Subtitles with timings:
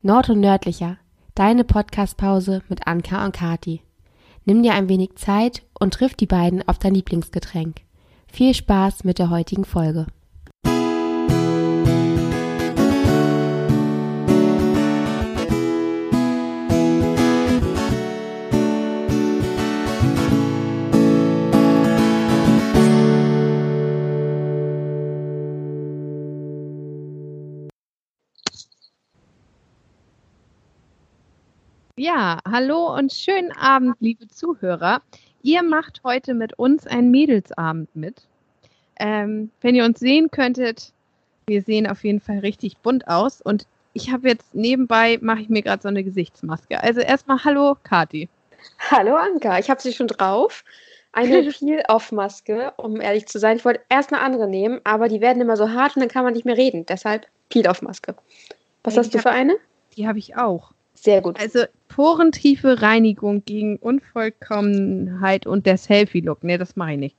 [0.00, 0.96] Nord und Nördlicher,
[1.34, 3.82] deine Podcastpause mit Anka und Kati.
[4.44, 7.80] Nimm dir ein wenig Zeit und triff die beiden auf dein Lieblingsgetränk.
[8.28, 10.06] Viel Spaß mit der heutigen Folge.
[31.98, 35.02] Ja, hallo und schönen Abend, liebe Zuhörer.
[35.42, 38.22] Ihr macht heute mit uns einen Mädelsabend mit.
[39.00, 40.92] Ähm, wenn ihr uns sehen könntet,
[41.48, 45.48] wir sehen auf jeden Fall richtig bunt aus und ich habe jetzt nebenbei, mache ich
[45.48, 46.80] mir gerade so eine Gesichtsmaske.
[46.80, 48.28] Also erstmal hallo, Kati.
[48.90, 49.58] Hallo, Anka.
[49.58, 50.64] Ich habe sie schon drauf.
[51.12, 53.56] Eine Peel-Off-Maske, um ehrlich zu sein.
[53.56, 56.22] Ich wollte erst eine andere nehmen, aber die werden immer so hart und dann kann
[56.22, 56.86] man nicht mehr reden.
[56.86, 58.14] Deshalb Peel-Off-Maske.
[58.84, 59.56] Was Ja, hast ich du für hab- eine?
[59.96, 60.72] Die habe ich auch.
[61.02, 61.38] Sehr gut.
[61.38, 66.44] Also porentiefe Reinigung gegen Unvollkommenheit und der Selfie-Look.
[66.44, 67.16] Ne, das mache ich nicht.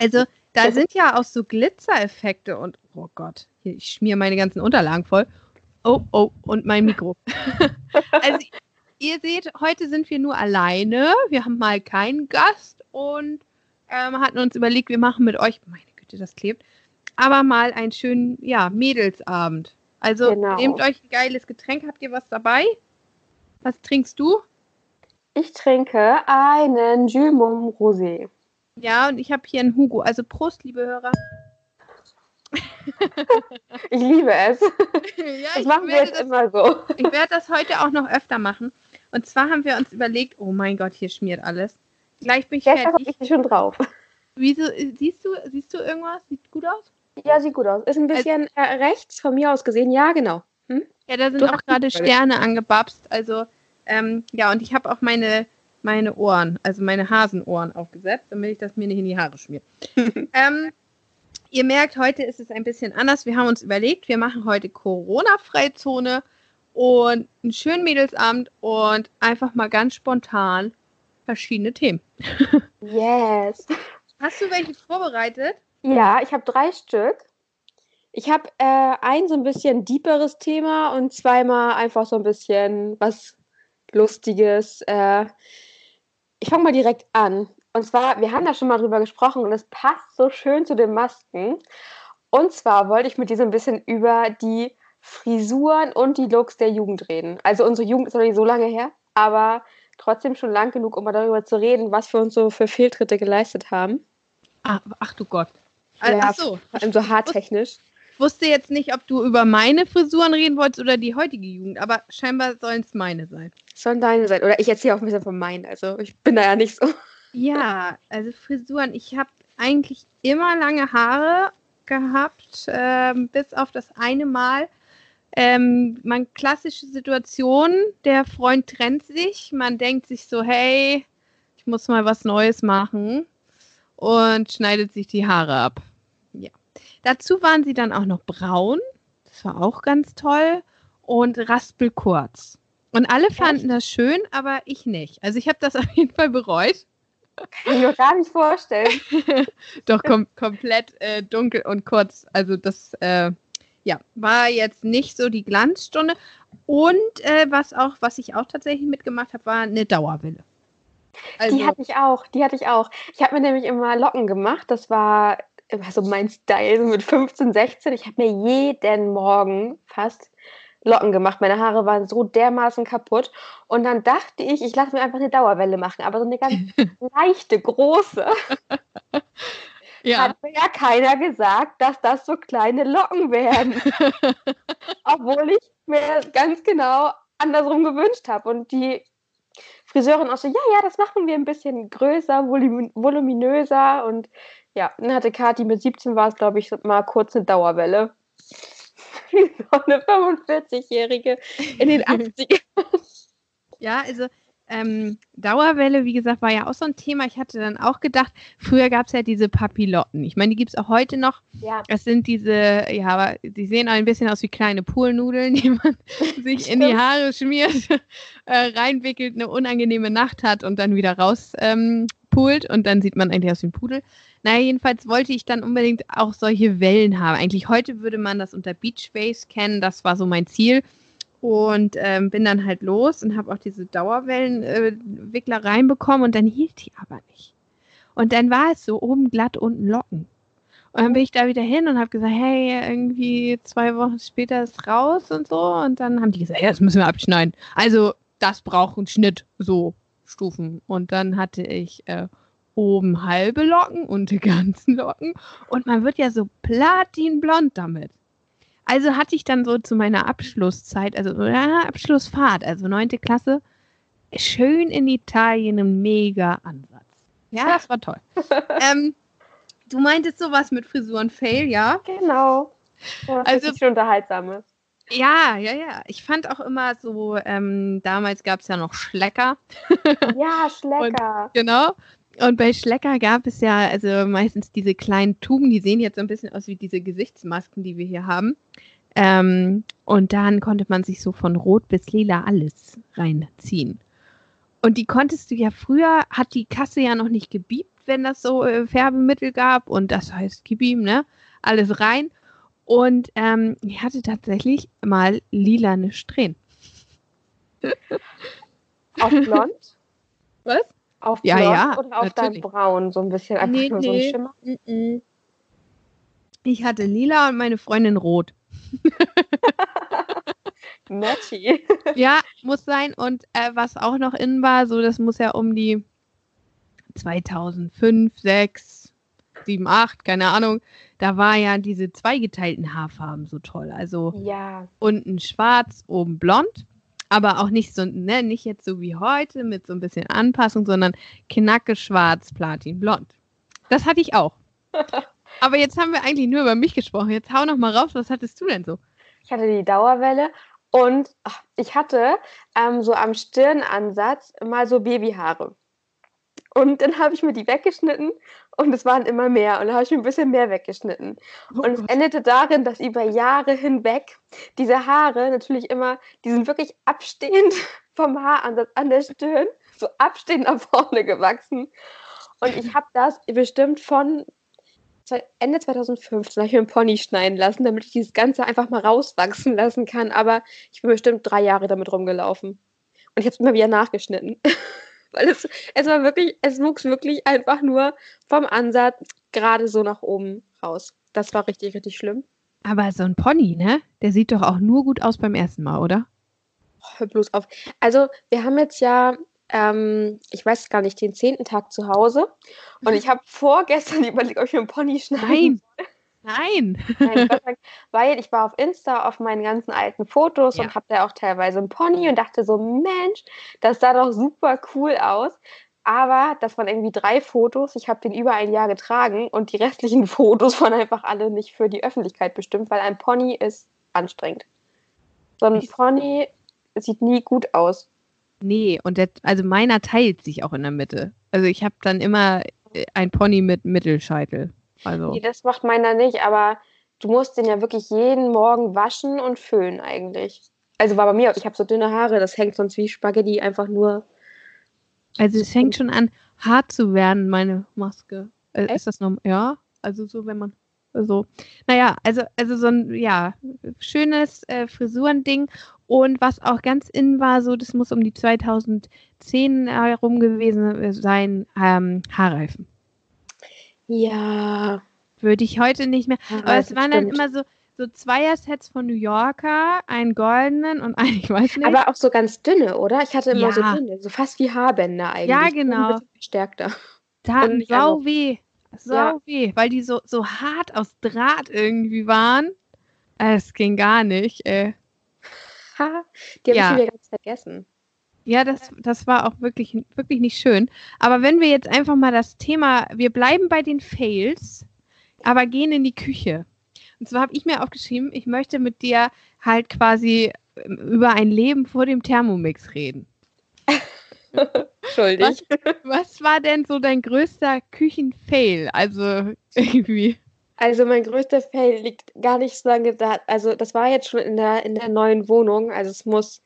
[0.00, 4.60] Also da sind ja auch so Glitzereffekte und oh Gott, hier, ich schmier meine ganzen
[4.60, 5.26] Unterlagen voll.
[5.84, 7.16] Oh, oh, und mein Mikro.
[8.12, 8.38] also
[8.98, 11.14] ihr seht, heute sind wir nur alleine.
[11.28, 13.40] Wir haben mal keinen Gast und
[13.88, 16.64] ähm, hatten uns überlegt, wir machen mit euch, meine Güte, das klebt,
[17.16, 19.74] aber mal einen schönen, ja, Mädelsabend.
[20.00, 20.56] Also Genau.
[20.56, 21.84] nehmt euch ein geiles Getränk.
[21.86, 22.64] Habt ihr was dabei?
[23.62, 24.40] Was trinkst du?
[25.34, 28.28] Ich trinke einen Jumum Rosé.
[28.76, 30.00] Ja, und ich habe hier einen Hugo.
[30.00, 31.12] Also Prost, liebe Hörer.
[33.90, 34.60] Ich liebe es.
[35.16, 36.78] ja, Das ich machen wir jetzt das, immer so.
[36.96, 38.72] ich werde das heute auch noch öfter machen.
[39.12, 41.76] Und zwar haben wir uns überlegt, oh mein Gott, hier schmiert alles.
[42.20, 43.16] Gleich bin ich habe fertig.
[43.20, 43.76] ich schon drauf.
[44.34, 44.64] Wieso,
[44.98, 46.22] siehst du, siehst du irgendwas?
[46.28, 46.90] Sieht gut aus?
[47.24, 47.84] Ja, sieht gut aus.
[47.86, 49.90] Ist ein bisschen äh, rechts von mir aus gesehen.
[49.90, 50.42] Ja, genau.
[50.68, 50.82] Hm?
[51.08, 53.06] Ja, da sind Du auch gerade Sterne angebapst.
[53.10, 53.44] Also,
[53.86, 55.46] ähm, ja, und ich habe auch meine,
[55.82, 59.60] meine Ohren, also meine Hasenohren aufgesetzt, damit ich das mir nicht in die Haare schmier.
[59.96, 60.72] ähm,
[61.50, 63.26] ihr merkt, heute ist es ein bisschen anders.
[63.26, 66.22] Wir haben uns überlegt, wir machen heute Corona-Freizone
[66.74, 70.72] und einen schönen Mädelsabend und einfach mal ganz spontan
[71.26, 72.00] verschiedene Themen.
[72.82, 73.66] Yes.
[74.20, 75.54] Hast du welche vorbereitet?
[75.82, 77.16] Ja, ich habe drei Stück.
[78.12, 82.98] Ich habe äh, ein so ein bisschen deeperes Thema und zweimal einfach so ein bisschen
[82.98, 83.36] was
[83.92, 84.82] Lustiges.
[84.82, 85.26] Äh,
[86.40, 87.48] ich fange mal direkt an.
[87.72, 90.74] Und zwar, wir haben da schon mal drüber gesprochen und es passt so schön zu
[90.74, 91.58] den Masken.
[92.30, 96.56] Und zwar wollte ich mit dir so ein bisschen über die Frisuren und die Looks
[96.56, 97.38] der Jugend reden.
[97.44, 99.64] Also unsere Jugend ist noch nicht so lange her, aber
[99.98, 103.18] trotzdem schon lang genug, um mal darüber zu reden, was wir uns so für Fehltritte
[103.18, 104.04] geleistet haben.
[104.62, 105.48] Ah, ach du Gott.
[106.02, 107.76] Ja, Ach so, Vor allem so haartechnisch.
[108.12, 111.78] Ich wusste jetzt nicht, ob du über meine Frisuren reden wolltest oder die heutige Jugend,
[111.78, 113.50] aber scheinbar sollen es meine sein.
[113.74, 114.42] Sollen deine sein.
[114.42, 115.64] Oder ich erzähle auch ein bisschen von meinen.
[115.64, 116.86] Also ich bin da ja nicht so.
[117.32, 118.94] Ja, also Frisuren.
[118.94, 121.52] Ich habe eigentlich immer lange Haare
[121.86, 124.68] gehabt, ähm, bis auf das eine Mal.
[125.36, 127.72] Ähm, man klassische Situation,
[128.04, 131.06] der Freund trennt sich, man denkt sich so, hey,
[131.56, 133.26] ich muss mal was Neues machen
[133.96, 135.82] und schneidet sich die Haare ab.
[137.02, 138.78] Dazu waren sie dann auch noch braun,
[139.24, 140.62] das war auch ganz toll
[141.02, 142.58] und raspelkurz.
[142.92, 145.22] Und alle fanden das schön, aber ich nicht.
[145.22, 146.86] Also ich habe das auf jeden Fall bereut.
[147.36, 149.00] Kann ich mir gar nicht vorstellen.
[149.86, 152.26] Doch kom komplett äh, dunkel und kurz.
[152.32, 153.30] Also das äh,
[153.84, 156.14] ja, war jetzt nicht so die Glanzstunde.
[156.66, 160.44] Und äh, was auch, was ich auch tatsächlich mitgemacht habe, war eine Dauerwelle.
[161.38, 162.26] Also, Die hatte ich auch.
[162.28, 162.90] Die hatte ich auch.
[163.12, 164.70] Ich habe mir nämlich immer Locken gemacht.
[164.70, 165.38] Das war
[165.72, 167.92] immer so mein Style, so mit 15, 16.
[167.92, 170.30] Ich habe mir jeden Morgen fast
[170.82, 171.40] Locken gemacht.
[171.40, 173.30] Meine Haare waren so dermaßen kaputt.
[173.66, 176.02] Und dann dachte ich, ich lasse mir einfach eine Dauerwelle machen.
[176.02, 176.54] Aber so eine ganz
[177.14, 178.26] leichte, große.
[180.02, 183.74] ja, Hat mir ja keiner gesagt, dass das so kleine Locken werden.
[185.04, 188.48] Obwohl ich mir ganz genau andersrum gewünscht habe.
[188.48, 189.04] Und die
[189.84, 194.06] Friseurin auch so, ja, ja, das machen wir ein bisschen größer, volum voluminöser.
[194.06, 194.30] Und
[194.74, 198.12] ja, dann hatte Kathi mit 17 war es, glaube ich, mal kurz eine Dauerwelle.
[199.30, 201.38] Wie so eine 45-Jährige
[201.78, 202.60] in den 80ern.
[203.78, 204.26] ja, also
[204.70, 207.26] ähm, Dauerwelle, wie gesagt, war ja auch so ein Thema.
[207.26, 210.22] Ich hatte dann auch gedacht, früher gab es ja diese Papillotten.
[210.22, 211.42] Ich meine, die gibt es auch heute noch.
[211.60, 215.54] Ja, Das sind diese, ja, aber die sehen auch ein bisschen aus wie kleine Poolnudeln,
[215.54, 215.96] die man
[216.44, 216.96] sich in die.
[216.96, 217.88] Haare schmiert,
[218.46, 223.16] äh, reinwickelt, eine unangenehme Nacht hat und dann wieder raus ähm, pult und dann sieht
[223.16, 224.02] man eigentlich aus wie ein Pudel.
[224.42, 227.36] Naja, jedenfalls wollte ich dann unbedingt auch solche Wellen haben.
[227.36, 230.82] Eigentlich heute würde man das unter Beach Waves kennen, das war so mein Ziel.
[231.42, 236.46] Und ähm, bin dann halt los und habe auch diese Dauerwellenwickler äh, reinbekommen und dann
[236.46, 237.54] hielt die aber nicht.
[238.14, 240.26] Und dann war es so oben glatt, unten locken.
[240.92, 244.62] Und dann bin ich da wieder hin und habe gesagt, hey, irgendwie zwei Wochen später
[244.62, 245.58] ist raus und so.
[245.58, 247.54] Und dann haben die gesagt, ja, das müssen wir abschneiden.
[247.74, 249.94] Also das braucht einen Schnitt, so
[250.30, 250.80] Stufen.
[250.86, 252.28] Und dann hatte ich äh,
[252.74, 255.34] oben halbe Locken und die ganzen Locken.
[255.68, 258.10] Und man wird ja so platinblond damit.
[258.84, 263.62] Also hatte ich dann so zu meiner Abschlusszeit, also ja, Abschlussfahrt, also neunte Klasse,
[264.34, 267.04] schön in Italien einen mega Ansatz.
[267.52, 268.16] Ja, das war toll.
[268.90, 269.14] ähm,
[269.88, 272.00] du meintest sowas mit Frisuren-Fail, ja?
[272.04, 272.72] Genau.
[273.28, 274.64] Ja, das also schon unterhaltsames.
[275.10, 276.02] Ja, ja, ja.
[276.06, 279.58] Ich fand auch immer so, ähm, damals gab es ja noch Schlecker.
[280.36, 281.44] Ja, Schlecker.
[281.46, 281.92] Und, genau.
[282.38, 286.20] Und bei Schlecker gab es ja also meistens diese kleinen Tuben, die sehen jetzt so
[286.20, 288.56] ein bisschen aus wie diese Gesichtsmasken, die wir hier haben.
[289.16, 293.98] Ähm, und dann konnte man sich so von rot bis lila alles reinziehen.
[294.82, 298.40] Und die konntest du ja früher, hat die Kasse ja noch nicht gebiebt, wenn das
[298.40, 299.90] so äh, Färbemittel gab.
[299.90, 301.26] Und das heißt, gib ihm, ne?
[301.62, 302.30] Alles rein.
[302.90, 306.56] Und ähm, ich hatte tatsächlich mal lilane Strähnen.
[309.20, 309.96] Auf blond?
[310.64, 310.82] Was?
[311.20, 313.12] Auf blond ja, ja, oder auf dein braun?
[313.12, 314.54] So ein bisschen einfach nee, nur so ein Schimmer?
[316.64, 318.54] Ich hatte lila und meine Freundin rot.
[321.08, 321.86] Matchy.
[322.16, 323.14] ja, muss sein.
[323.14, 326.02] Und äh, was auch noch in war, so das muss ja um die
[327.14, 328.99] 2005, 6,
[329.64, 330.80] 7, 8, keine Ahnung.
[331.18, 333.90] Da war ja diese zweigeteilten Haarfarben so toll.
[333.90, 334.88] Also ja.
[334.98, 336.86] unten schwarz, oben blond.
[337.28, 340.84] Aber auch nicht so, ne, nicht jetzt so wie heute mit so ein bisschen Anpassung,
[340.84, 341.12] sondern
[341.48, 343.34] knacke schwarz, platin, blond.
[343.88, 344.54] Das hatte ich auch.
[345.60, 347.30] Aber jetzt haben wir eigentlich nur über mich gesprochen.
[347.30, 348.98] Jetzt hau noch mal raus, was hattest du denn so?
[349.44, 350.50] Ich hatte die Dauerwelle
[350.90, 352.36] und ach, ich hatte
[352.76, 355.74] ähm, so am Stirnansatz mal so Babyhaare.
[356.74, 358.32] Und dann habe ich mir die weggeschnitten
[358.80, 359.80] und es waren immer mehr.
[359.80, 361.36] Und dann habe ich mir ein bisschen mehr weggeschnitten.
[361.74, 364.38] Oh und es endete darin, dass über Jahre hinweg
[364.78, 367.74] diese Haare natürlich immer, die sind wirklich abstehend
[368.14, 369.66] vom Haaransatz an der Stirn,
[369.96, 371.88] so abstehend nach vorne gewachsen.
[372.60, 374.44] Und ich habe das bestimmt von
[375.60, 379.00] Ende 2015 habe ich mir einen Pony schneiden lassen, damit ich dieses Ganze einfach mal
[379.00, 380.32] rauswachsen lassen kann.
[380.32, 382.70] Aber ich bin bestimmt drei Jahre damit rumgelaufen.
[382.70, 384.60] Und ich habe es immer wieder nachgeschnitten.
[385.32, 388.14] Weil es, es war wirklich, es wuchs wirklich einfach nur
[388.48, 389.16] vom Ansatz
[389.52, 391.14] gerade so nach oben raus.
[391.32, 392.44] Das war richtig, richtig schlimm.
[392.82, 394.00] Aber so ein Pony, ne?
[394.22, 396.26] Der sieht doch auch nur gut aus beim ersten Mal, oder?
[397.16, 397.66] hör bloß auf.
[398.00, 399.36] Also, wir haben jetzt ja
[399.72, 402.48] ähm, ich weiß gar nicht, den zehnten Tag zu Hause.
[403.04, 405.82] Und ich habe vorgestern überlegt, ob ich mir einen Pony schneiden Nein.
[406.42, 407.02] Nein.
[407.18, 407.48] Nein
[408.10, 410.84] weil ich war auf Insta auf meinen ganzen alten Fotos ja.
[410.84, 413.44] und habe da auch teilweise einen Pony und dachte so, Mensch,
[413.80, 415.52] das sah doch super cool aus.
[416.02, 417.94] Aber das waren irgendwie drei Fotos.
[417.94, 421.72] Ich habe den über ein Jahr getragen und die restlichen Fotos waren einfach alle nicht
[421.72, 424.64] für die Öffentlichkeit bestimmt, weil ein Pony ist anstrengend.
[425.58, 426.48] So ein Pony
[426.94, 428.08] sieht nie gut aus.
[428.62, 431.32] Nee, und der, also meiner teilt sich auch in der Mitte.
[431.50, 434.72] Also ich habe dann immer äh, ein Pony mit Mittelscheitel.
[435.04, 435.32] Also.
[435.32, 436.78] Nee, das macht meiner nicht, aber
[437.20, 440.62] du musst den ja wirklich jeden Morgen waschen und föhnen eigentlich.
[440.98, 443.88] Also war bei mir, ich habe so dünne Haare, das hängt sonst wie Spaghetti einfach
[443.88, 444.24] nur.
[445.38, 448.50] Also es fängt schon an, hart zu werden, meine Maske.
[448.72, 449.36] Äh, ist das noch?
[449.44, 450.74] Ja, also so, wenn man
[451.14, 451.46] so.
[451.86, 453.54] Naja, also, also so ein, ja,
[453.98, 455.68] schönes äh, Frisurending
[456.06, 461.66] und was auch ganz in war, so, das muss um die 2010 herum gewesen sein,
[461.80, 462.86] ähm, Haarreifen.
[464.10, 465.02] Ja.
[465.40, 466.38] Würde ich heute nicht mehr.
[466.48, 467.14] Ja, aber es waren stimmt.
[467.14, 467.62] dann immer so,
[467.96, 471.86] so Zweier-Sets von New Yorker, einen goldenen und einen, ich weiß nicht.
[471.86, 473.22] Aber auch so ganz dünne, oder?
[473.22, 473.72] Ich hatte immer ja.
[473.72, 475.48] so dünne, so fast wie Haarbänder eigentlich.
[475.48, 476.18] Ja, genau.
[476.38, 476.92] Stärkter.
[477.42, 478.58] Taten sau also, weh.
[478.96, 479.40] Sau ja.
[479.46, 482.70] weh, weil die so, so hart aus Draht irgendwie waren.
[483.38, 484.94] Es ging gar nicht, ey
[486.00, 486.90] die habe ja.
[486.90, 487.86] ich wieder ganz vergessen.
[488.50, 490.90] Ja, das, das war auch wirklich, wirklich nicht schön.
[491.20, 494.84] Aber wenn wir jetzt einfach mal das Thema, wir bleiben bei den Fails,
[495.44, 496.66] aber gehen in die Küche.
[497.20, 499.28] Und zwar habe ich mir aufgeschrieben, ich möchte mit dir
[499.60, 500.50] halt quasi
[500.84, 503.24] ähm, über ein Leben vor dem Thermomix reden.
[504.52, 505.46] Entschuldig.
[505.46, 505.62] Was,
[506.02, 508.90] was war denn so dein größter Küchenfail?
[508.92, 510.38] Also irgendwie.
[510.74, 513.38] Also mein größter Fail liegt gar nicht so lange da.
[513.46, 515.92] Also das war jetzt schon in der, in der neuen Wohnung.
[515.92, 516.60] Also es muss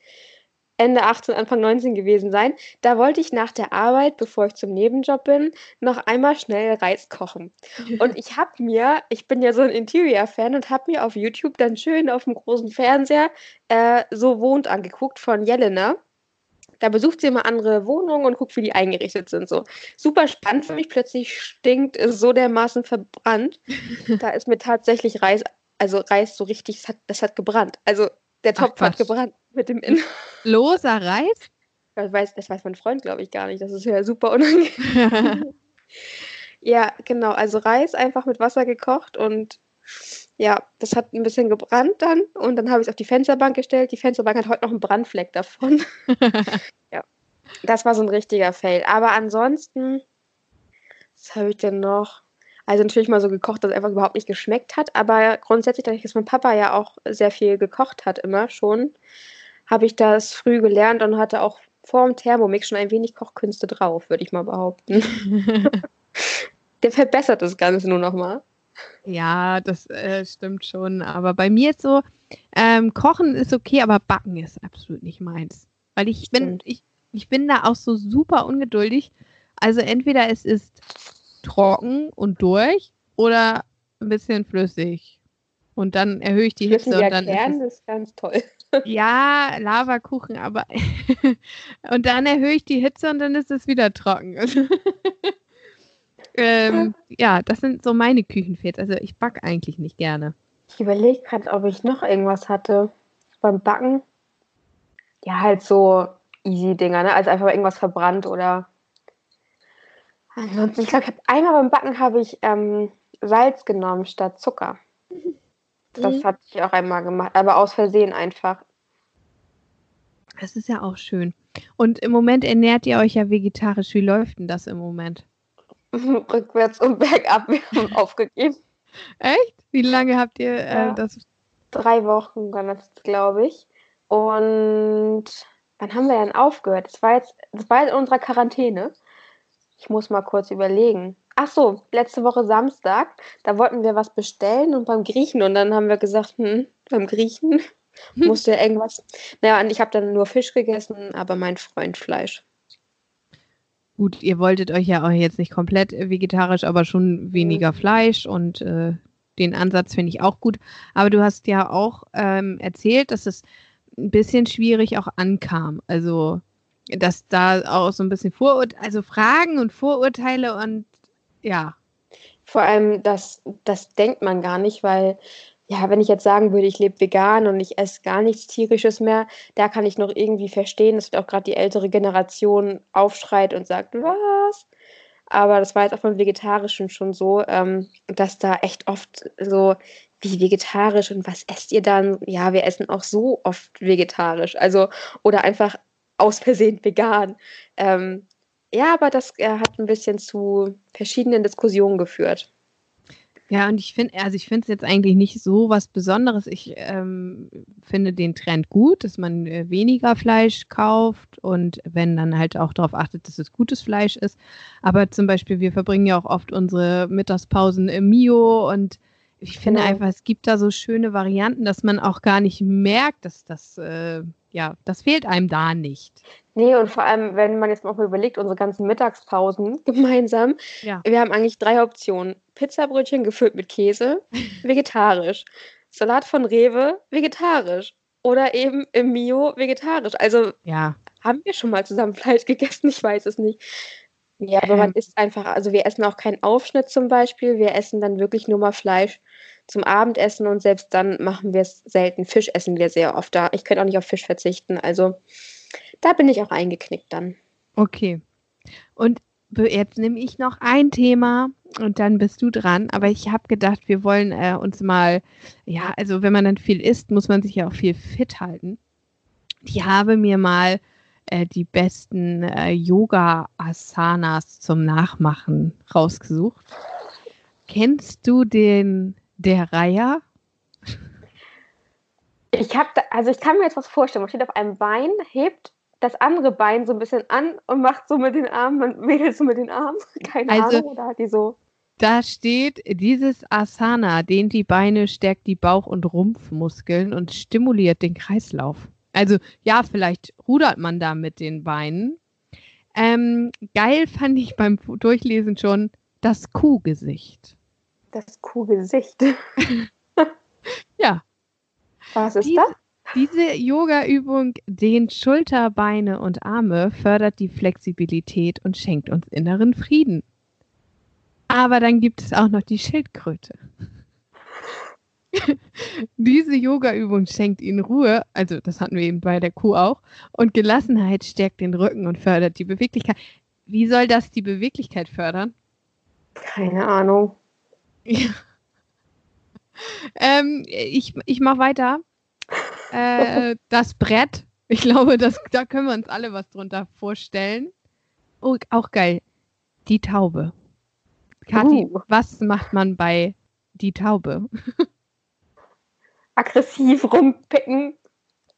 [0.77, 2.53] Ende 18, Anfang 19 gewesen sein.
[2.81, 7.09] Da wollte ich nach der Arbeit, bevor ich zum Nebenjob bin, noch einmal schnell Reis
[7.09, 7.53] kochen.
[7.99, 11.57] Und ich habe mir, ich bin ja so ein Interior-Fan und habe mir auf YouTube
[11.57, 13.31] dann schön auf dem großen Fernseher
[13.69, 15.95] äh, so wohnt angeguckt von Jelena.
[16.79, 19.47] Da besucht sie immer andere Wohnungen und guckt, wie die eingerichtet sind.
[19.47, 19.63] So
[19.97, 20.89] super spannend für mich.
[20.89, 23.59] Plötzlich stinkt es so dermaßen verbrannt.
[24.19, 25.43] da ist mir tatsächlich Reis,
[25.77, 27.79] also Reis so richtig, das hat, das hat gebrannt.
[27.85, 28.09] Also
[28.45, 30.03] der Topf Ach, hat gebrannt mit dem Innen.
[30.43, 31.51] Loser Reis?
[31.95, 33.61] Das weiß, das weiß mein Freund, glaube ich, gar nicht.
[33.61, 35.53] Das ist ja super unangenehm.
[36.61, 37.31] ja, genau.
[37.31, 39.59] Also Reis einfach mit Wasser gekocht und
[40.37, 43.55] ja, das hat ein bisschen gebrannt dann und dann habe ich es auf die Fensterbank
[43.55, 43.91] gestellt.
[43.91, 45.81] Die Fensterbank hat heute noch einen Brandfleck davon.
[46.91, 47.03] ja,
[47.63, 48.83] das war so ein richtiger Fail.
[48.85, 50.01] Aber ansonsten,
[51.15, 52.24] was habe ich denn noch?
[52.65, 54.95] Also natürlich mal so gekocht, dass es einfach überhaupt nicht geschmeckt hat.
[54.95, 58.91] Aber grundsätzlich, dadurch, dass mein Papa ja auch sehr viel gekocht hat, immer schon,
[59.67, 63.67] habe ich das früh gelernt und hatte auch vor dem Thermomix schon ein wenig Kochkünste
[63.67, 65.03] drauf, würde ich mal behaupten.
[66.83, 68.41] Der verbessert das Ganze nur noch mal.
[69.05, 71.01] Ja, das äh, stimmt schon.
[71.01, 72.01] Aber bei mir ist so,
[72.55, 75.67] ähm, Kochen ist okay, aber Backen ist absolut nicht meins.
[75.93, 79.11] Weil ich bin, ich, ich bin da auch so super ungeduldig.
[79.59, 80.81] Also entweder es ist
[81.45, 83.63] trocken und durch oder
[84.01, 85.19] ein bisschen flüssig.
[85.75, 88.41] Und dann erhöhe ich die Hitze und dann Kern ist, ist ganz toll.
[88.83, 90.65] Ja, Lavakuchen, aber
[91.91, 94.35] und dann erhöhe ich die Hitze und dann ist es wieder trocken.
[96.33, 98.77] ähm, ja, das sind so meine Küchenfehls.
[98.77, 100.33] Also ich backe eigentlich nicht gerne.
[100.67, 102.91] Ich überlege gerade, ob ich noch irgendwas hatte
[103.39, 104.01] beim Backen.
[105.23, 106.07] Ja, halt so
[106.43, 107.13] easy Dinger, ne?
[107.13, 108.67] Also einfach irgendwas verbrannt oder
[110.35, 114.77] Ansonsten, ich glaube, ich habe einmal beim Backen habe ich ähm, Salz genommen statt Zucker.
[115.93, 116.23] Das mhm.
[116.23, 118.63] hatte ich auch einmal gemacht, aber aus Versehen einfach.
[120.39, 121.33] Das ist ja auch schön.
[121.77, 123.93] Und im Moment ernährt ihr euch ja vegetarisch.
[123.93, 125.25] Wie läuft denn das im Moment?
[125.93, 127.47] Rückwärts und bergab.
[127.47, 128.57] Wir haben aufgegeben.
[129.19, 129.55] Echt?
[129.71, 130.91] Wie lange habt ihr äh, ja.
[130.91, 131.19] das?
[131.71, 133.67] Drei Wochen war das, glaube ich.
[134.07, 135.25] Und
[135.79, 136.87] wann haben wir dann aufgehört?
[136.87, 138.93] Das war jetzt, das war jetzt in unserer Quarantäne.
[139.85, 141.15] Ich muss mal kurz überlegen.
[141.35, 143.09] Ach so, letzte Woche Samstag,
[143.43, 147.05] da wollten wir was bestellen und beim Griechen und dann haben wir gesagt, hm, beim
[147.05, 147.61] Griechen
[148.15, 149.05] musste irgendwas.
[149.41, 152.43] Naja, und ich habe dann nur Fisch gegessen, aber mein Freund Fleisch.
[153.95, 157.75] Gut, ihr wolltet euch ja auch jetzt nicht komplett vegetarisch, aber schon weniger mhm.
[157.75, 158.93] Fleisch und äh,
[159.37, 160.57] den Ansatz finde ich auch gut.
[160.95, 163.43] Aber du hast ja auch ähm, erzählt, dass es
[163.99, 165.79] ein bisschen schwierig auch ankam.
[165.85, 166.41] Also
[166.89, 170.85] dass da auch so ein bisschen Vorurteile, also Fragen und Vorurteile und
[171.41, 171.75] ja.
[172.45, 175.17] Vor allem, das, das denkt man gar nicht, weil,
[175.67, 178.99] ja, wenn ich jetzt sagen würde, ich lebe vegan und ich esse gar nichts Tierisches
[178.99, 183.65] mehr, da kann ich noch irgendwie verstehen, dass auch gerade die ältere Generation aufschreit und
[183.65, 184.67] sagt, was?
[185.27, 189.75] Aber das war jetzt auch beim Vegetarischen schon so, ähm, dass da echt oft so,
[190.21, 192.19] wie vegetarisch und was esst ihr dann?
[192.25, 194.55] Ja, wir essen auch so oft vegetarisch.
[194.55, 194.87] Also,
[195.23, 195.75] oder einfach
[196.17, 197.35] aus Versehen vegan.
[197.77, 198.23] Ähm,
[198.73, 202.51] ja, aber das äh, hat ein bisschen zu verschiedenen Diskussionen geführt.
[203.47, 206.47] Ja, und ich finde, also ich finde es jetzt eigentlich nicht so was Besonderes.
[206.47, 207.49] Ich ähm,
[207.83, 212.73] finde den Trend gut, dass man äh, weniger Fleisch kauft und wenn dann halt auch
[212.73, 214.39] darauf achtet, dass es gutes Fleisch ist.
[214.81, 218.97] Aber zum Beispiel, wir verbringen ja auch oft unsere Mittagspausen im Mio und
[219.39, 219.91] ich finde genau.
[219.91, 223.77] einfach, es gibt da so schöne Varianten, dass man auch gar nicht merkt, dass das
[223.77, 224.23] äh,
[224.55, 226.21] ja, das fehlt einem da nicht.
[226.53, 231.01] Nee, und vor allem, wenn man jetzt mal überlegt, unsere ganzen Mittagspausen gemeinsam, ja.
[231.05, 232.37] wir haben eigentlich drei Optionen.
[232.55, 234.21] Pizzabrötchen gefüllt mit Käse,
[234.63, 235.43] vegetarisch.
[235.91, 237.95] Salat von Rewe, vegetarisch.
[238.23, 240.13] Oder eben im Mio, vegetarisch.
[240.19, 240.95] Also ja.
[241.21, 242.87] haben wir schon mal zusammen Fleisch gegessen?
[242.87, 243.61] Ich weiß es nicht.
[244.39, 244.79] Ja, aber ähm.
[244.79, 247.57] man isst einfach, also wir essen auch keinen Aufschnitt zum Beispiel.
[247.57, 249.19] Wir essen dann wirklich nur mal Fleisch
[249.67, 252.25] zum Abendessen und selbst dann machen wir es selten.
[252.25, 253.49] Fisch essen wir sehr oft da.
[253.51, 254.77] Ich könnte auch nicht auf Fisch verzichten.
[254.77, 255.15] Also
[256.01, 257.35] da bin ich auch eingeknickt dann.
[257.75, 258.21] Okay.
[258.93, 259.19] Und
[259.57, 262.89] jetzt nehme ich noch ein Thema und dann bist du dran.
[262.91, 265.21] Aber ich habe gedacht, wir wollen äh, uns mal,
[265.65, 268.77] ja, also wenn man dann viel isst, muss man sich ja auch viel fit halten.
[269.63, 270.79] Ich habe mir mal
[271.27, 276.65] äh, die besten äh, Yoga-Asanas zum Nachmachen rausgesucht.
[277.67, 280.21] Kennst du den der Reiher?
[282.51, 284.23] Ich habe, also ich kann mir jetzt was vorstellen.
[284.23, 288.07] Man steht auf einem Bein, hebt das andere Bein so ein bisschen an und macht
[288.07, 289.97] so mit den Armen, man wedelt so mit den Armen.
[290.23, 291.57] Keine also, Ahnung, oder hat die so.
[291.97, 298.13] Da steht, dieses Asana dehnt die Beine, stärkt die Bauch- und Rumpfmuskeln und stimuliert den
[298.13, 298.89] Kreislauf.
[299.13, 302.17] Also ja, vielleicht rudert man da mit den Beinen.
[302.95, 305.89] Ähm, geil fand ich beim Durchlesen schon
[306.19, 307.55] das Kuhgesicht.
[308.15, 309.21] Das Kuhgesicht.
[310.97, 311.21] ja.
[312.13, 312.73] Was ist diese, das?
[313.13, 320.23] Diese Yoga-Übung dehnt Schulter, Beine und Arme, fördert die Flexibilität und schenkt uns inneren Frieden.
[321.49, 323.59] Aber dann gibt es auch noch die Schildkröte.
[326.15, 330.53] Diese Yoga-Übung schenkt ihnen Ruhe, also das hatten wir eben bei der Kuh auch, und
[330.53, 333.17] Gelassenheit stärkt den Rücken und fördert die Beweglichkeit.
[333.65, 335.53] Wie soll das die Beweglichkeit fördern?
[336.33, 337.35] Keine Ahnung.
[338.05, 338.29] Ja.
[340.15, 341.99] Ähm, ich ich mache weiter.
[342.93, 344.45] Äh, das Brett.
[344.69, 347.73] Ich glaube, das, da können wir uns alle was drunter vorstellen.
[348.39, 349.21] Oh, auch geil.
[349.89, 350.53] Die Taube.
[351.45, 351.99] Kathi, uh.
[352.07, 353.35] was macht man bei
[353.73, 354.47] die Taube?
[356.35, 357.97] Aggressiv rumpicken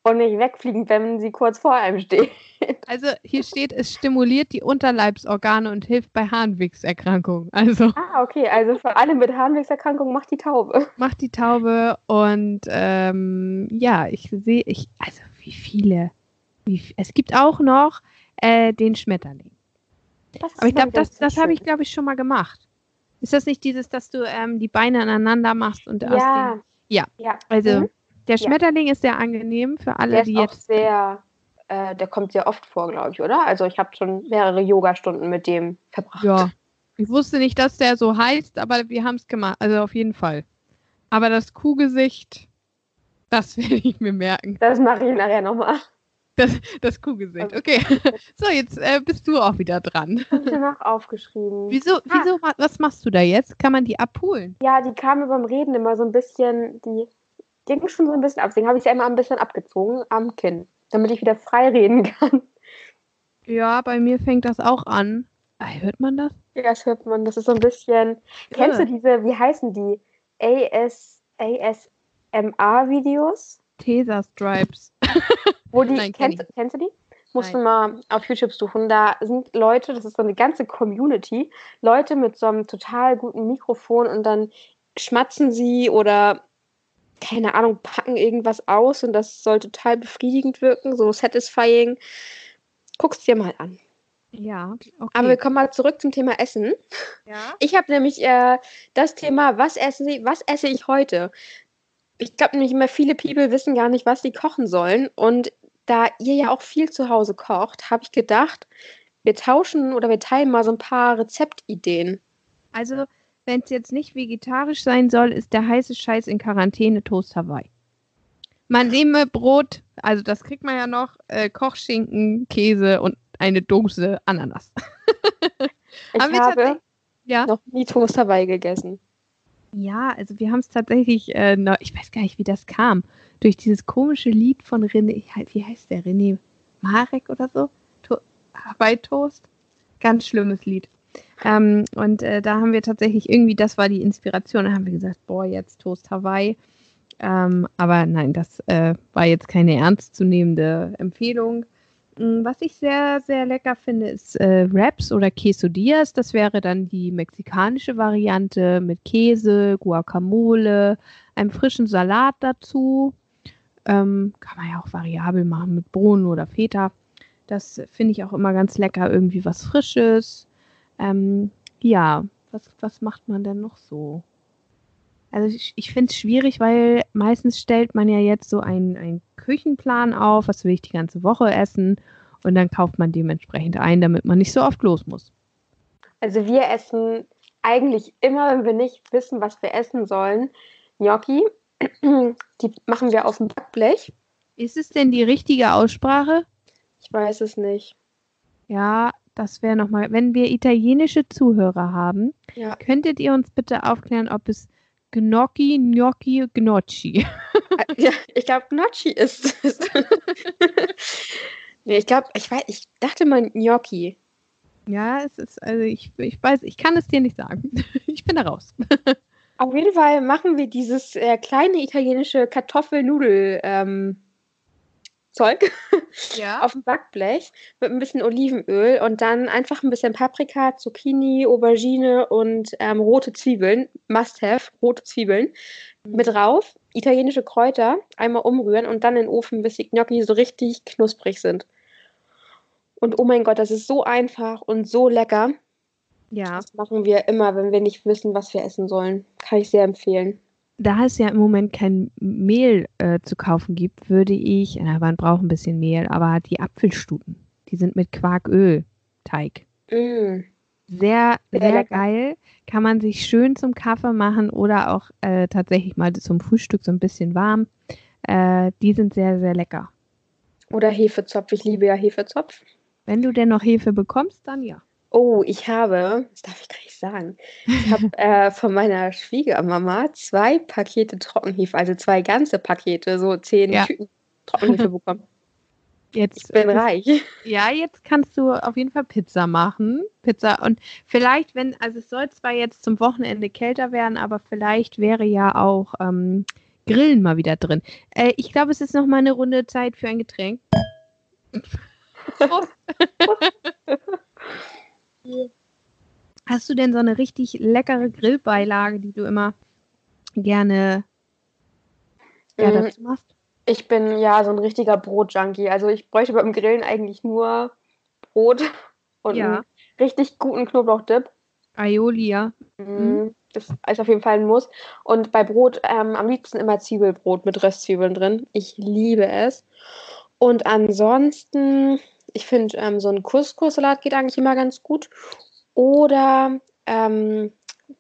[0.10, 2.32] und nicht wegfliegen, wenn sie kurz vor einem steht.
[2.88, 7.50] Also hier steht, es stimuliert die Unterleibsorgane und hilft bei Harnwegserkrankungen.
[7.52, 10.88] Also, ah, okay, also für alle mit Harnwegserkrankungen macht die Taube.
[10.98, 16.10] Macht die Taube und ähm, ja, ich sehe, ich, also wie viele,
[16.66, 18.02] wie, es gibt auch noch
[18.38, 19.52] äh, den Schmetterling.
[20.58, 22.60] Aber ich glaube, das, das habe ich, glaube ich, schon mal gemacht.
[23.22, 26.10] Ist das nicht dieses, dass du ähm, die Beine aneinander machst und ja.
[26.10, 27.06] aus dem, ja.
[27.18, 27.90] ja, also mhm.
[28.28, 28.94] Der Schmetterling ja.
[28.94, 31.24] ist sehr angenehm für alle, der die jetzt sehr
[31.68, 33.46] äh, der kommt sehr oft vor, glaube ich, oder?
[33.46, 36.24] Also ich habe schon mehrere Yoga-Stunden mit dem verbracht.
[36.24, 36.50] Ja.
[36.98, 39.58] Ich wusste nicht, dass der so heißt, aber wir haben es gemacht.
[39.60, 40.44] Also auf jeden Fall.
[41.10, 42.48] Aber das Kuhgesicht,
[43.30, 44.58] das werde ich mir merken.
[44.60, 45.76] Das mache ich nachher nochmal.
[46.38, 47.80] Das, das Kuhgesicht, okay.
[48.36, 50.24] So, jetzt äh, bist du auch wieder dran.
[50.30, 51.66] Habe ich danach aufgeschrieben.
[51.70, 52.02] Wieso, ah.
[52.06, 53.58] wieso, was machst du da jetzt?
[53.58, 54.56] Kann man die abholen?
[54.62, 57.08] Ja, die kamen beim Reden immer so ein bisschen, die
[57.68, 58.50] ging schon so ein bisschen ab.
[58.50, 62.04] Deswegen habe ich sie immer ein bisschen abgezogen am Kinn damit ich wieder frei reden
[62.04, 62.42] kann.
[63.46, 65.28] Ja, bei mir fängt das auch an.
[65.60, 66.32] Ah, hört man das?
[66.54, 67.26] Ja, das hört man.
[67.26, 68.18] Das ist so ein bisschen.
[68.52, 68.52] Ja.
[68.52, 70.00] Kennst du diese, wie heißen die?
[70.40, 73.58] AS, ASMR-Videos?
[73.80, 74.94] Tesa Stripes.
[75.72, 76.90] Wo die, Nein, kennst, kenn kennst du die?
[77.34, 78.90] Musst du mal auf YouTube suchen.
[78.90, 81.52] Da sind Leute, das ist so eine ganze Community,
[81.82, 84.52] Leute mit so einem total guten Mikrofon und dann
[84.98, 86.47] schmatzen sie oder
[87.22, 91.98] keine Ahnung, packen irgendwas aus und das soll total befriedigend wirken, so satisfying.
[92.98, 93.80] Guck's dir mal an.
[94.32, 94.94] Ja, okay.
[95.14, 96.74] Aber wir kommen mal zurück zum Thema Essen.
[97.26, 97.56] Ja.
[97.60, 98.58] Ich habe nämlich äh,
[98.94, 101.32] das Thema, was esse, was esse ich heute?
[102.18, 105.10] Ich glaube nämlich immer, viele People wissen gar nicht, was sie kochen sollen.
[105.16, 105.52] Und
[105.86, 108.68] da ihr ja auch viel zu Hause kocht, habe ich gedacht,
[109.24, 112.20] wir tauschen oder wir teilen mal so ein paar Rezeptideen.
[112.74, 113.06] Also
[113.48, 117.72] wenn es jetzt nicht vegetarisch sein soll, ist der heiße Scheiß in Quarantäne Toast Hawaii.
[118.68, 124.20] Man nehme Brot, also das kriegt man ja noch, äh, Kochschinken, Käse und eine Dose
[124.26, 124.74] Ananas.
[126.14, 126.82] ich habe
[127.24, 127.46] ja?
[127.46, 129.00] noch nie Toast Hawaii gegessen.
[129.72, 133.04] Ja, also wir haben es tatsächlich, äh, noch, ich weiß gar nicht, wie das kam,
[133.40, 136.38] durch dieses komische Lied von René, wie heißt der, René
[136.82, 137.70] Marek oder so?
[138.04, 138.18] To
[138.54, 139.48] Hawaii Toast?
[140.02, 140.90] Ganz schlimmes Lied.
[141.44, 144.94] Ähm, und äh, da haben wir tatsächlich irgendwie, das war die Inspiration, da haben wir
[144.94, 146.58] gesagt, boah, jetzt Toast Hawaii.
[147.20, 151.66] Ähm, aber nein, das äh, war jetzt keine ernstzunehmende Empfehlung.
[152.18, 156.14] Mm, was ich sehr, sehr lecker finde, ist äh, Wraps oder Quesadillas.
[156.14, 160.98] Das wäre dann die mexikanische Variante mit Käse, Guacamole,
[161.36, 163.14] einem frischen Salat dazu.
[163.86, 166.92] Ähm, kann man ja auch variabel machen mit Bohnen oder Feta.
[167.48, 169.12] Das finde ich auch immer ganz lecker.
[169.12, 170.47] Irgendwie was Frisches.
[171.00, 174.24] Ähm, ja, was, was macht man denn noch so?
[175.32, 179.22] Also ich, ich finde es schwierig, weil meistens stellt man ja jetzt so einen, einen
[179.36, 182.00] Küchenplan auf, was will ich die ganze Woche essen
[182.44, 185.32] und dann kauft man dementsprechend ein, damit man nicht so oft los muss.
[186.22, 187.26] Also wir essen
[187.62, 190.50] eigentlich immer, wenn wir nicht wissen, was wir essen sollen,
[191.00, 191.44] Gnocchi.
[192.02, 194.14] Die machen wir auf dem Backblech.
[194.56, 196.46] Ist es denn die richtige Aussprache?
[197.00, 197.96] Ich weiß es nicht.
[198.68, 202.76] Ja, das wäre nochmal, wenn wir italienische Zuhörer haben, ja.
[202.76, 204.68] könntet ihr uns bitte aufklären, ob es
[205.12, 207.26] Gnocchi, Gnocchi, Gnocchi.
[207.78, 209.80] Äh, ja, ich glaube, Gnocchi ist es.
[211.86, 214.18] nee, ich glaube, ich weiß, ich dachte mal Gnocchi.
[214.88, 217.72] Ja, es ist, also ich, ich weiß, ich kann es dir nicht sagen.
[218.08, 218.74] Ich bin da raus.
[219.60, 224.24] Auf jeden Fall machen wir dieses äh, kleine italienische Kartoffelnudel ähm,
[225.38, 225.72] Zeug
[226.36, 226.62] ja.
[226.66, 232.28] auf dem Backblech mit ein bisschen Olivenöl und dann einfach ein bisschen Paprika, Zucchini, Aubergine
[232.28, 235.54] und ähm, rote Zwiebeln, must have, rote Zwiebeln
[236.04, 236.16] mhm.
[236.16, 236.76] mit drauf.
[236.94, 241.40] italienische Kräuter einmal umrühren und dann in den Ofen, bis die Gnocchi so richtig knusprig
[241.40, 241.68] sind.
[243.00, 245.52] Und oh mein Gott, das ist so einfach und so lecker.
[246.32, 246.58] Ja.
[246.58, 249.26] Das machen wir immer, wenn wir nicht wissen, was wir essen sollen.
[249.38, 250.40] Kann ich sehr empfehlen.
[250.78, 255.16] Da es ja im Moment kein Mehl äh, zu kaufen gibt, würde ich, na, man
[255.16, 257.36] braucht ein bisschen Mehl, aber die Apfelstuten,
[257.70, 259.66] die sind mit Quarkölteig.
[259.90, 260.44] Mm.
[260.90, 262.38] Sehr, Sehr sehr, geil.
[262.66, 266.92] Kann man sich schön zum Kaffee machen oder auch äh, tatsächlich mal zum Frühstück so
[266.92, 267.68] ein bisschen warm.
[268.22, 269.90] Äh, die sind sehr, sehr lecker.
[270.72, 271.52] Oder Hefezopf.
[271.52, 272.64] Ich liebe ja Hefezopf.
[273.06, 274.82] Wenn du denn noch Hefe bekommst, dann ja.
[275.10, 280.12] Oh, ich habe, das darf ich gar nicht sagen, ich habe äh, von meiner Schwiegermama
[280.14, 283.86] zwei Pakete Trockenhefe, also zwei ganze Pakete, so zehn Ja.
[283.86, 284.10] Tüten
[284.46, 285.24] Trockenhefe bekommen.
[286.14, 287.06] Jetzt Ich bin reich.
[287.44, 290.04] Ja, jetzt kannst du auf jeden Fall Pizza machen.
[290.24, 295.00] Pizza und vielleicht, wenn, also es soll zwar jetzt zum Wochenende kälter werden, aber vielleicht
[295.00, 296.46] wäre ja auch ähm,
[296.88, 297.82] Grillen mal wieder drin.
[298.16, 300.62] Äh, ich glaube, es ist noch mal eine Runde Zeit für ein Getränk.
[302.40, 302.70] Prost.
[306.48, 309.54] Hast du denn so eine richtig leckere Grillbeilage, die du immer
[310.36, 311.04] gerne
[312.58, 313.26] ja, Mm, dazu machst?
[313.66, 315.70] Ich bin ja so ein richtiger Brotjunkie.
[315.70, 317.72] Also ich bräuchte beim Grillen eigentlich nur
[318.34, 318.62] Brot
[319.24, 319.46] und Ja.
[319.56, 319.66] einen
[320.00, 321.30] richtig guten Knoblauchdip.
[321.76, 322.54] Aioli, ja.
[322.78, 324.70] Mm, Das ist auf jeden Fall ein Muss.
[325.04, 328.48] Und bei Brot ähm, am liebsten immer Zwiebelbrot mit Röstzwiebeln drin.
[328.54, 329.66] Ich liebe es.
[330.40, 332.00] Und ansonsten,
[332.38, 335.10] ich finde, ähm, so ein Couscous-Salat geht eigentlich immer ganz gut.
[335.74, 337.52] Oder ähm,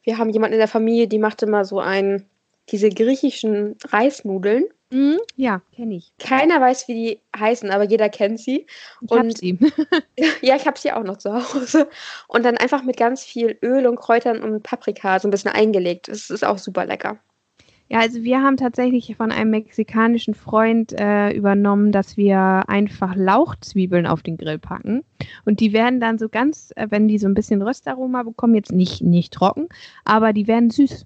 [0.04, 2.26] wir haben jemanden in der Familie, die macht immer so ein,
[2.70, 4.66] diese griechischen Reisnudeln.
[4.90, 6.14] Mhm, ja, kenne ich.
[6.18, 8.68] Keiner weiß, wie die heißen, aber jeder kennt sie.
[9.02, 9.60] Ich hab Und- sie.
[10.42, 11.90] Ja, ich habe sie auch noch zu Hause.
[12.28, 16.08] Und dann einfach mit ganz viel Öl und Kräutern und Paprika so ein bisschen eingelegt.
[16.08, 17.18] Das ist auch super lecker.
[17.90, 24.06] Ja, also wir haben tatsächlich von einem mexikanischen Freund äh, übernommen, dass wir einfach Lauchzwiebeln
[24.06, 25.04] auf den Grill packen.
[25.46, 28.74] Und die werden dann so ganz, äh, wenn die so ein bisschen Röstaroma bekommen, jetzt
[28.74, 29.70] nicht, nicht trocken,
[30.04, 31.06] aber die werden süß.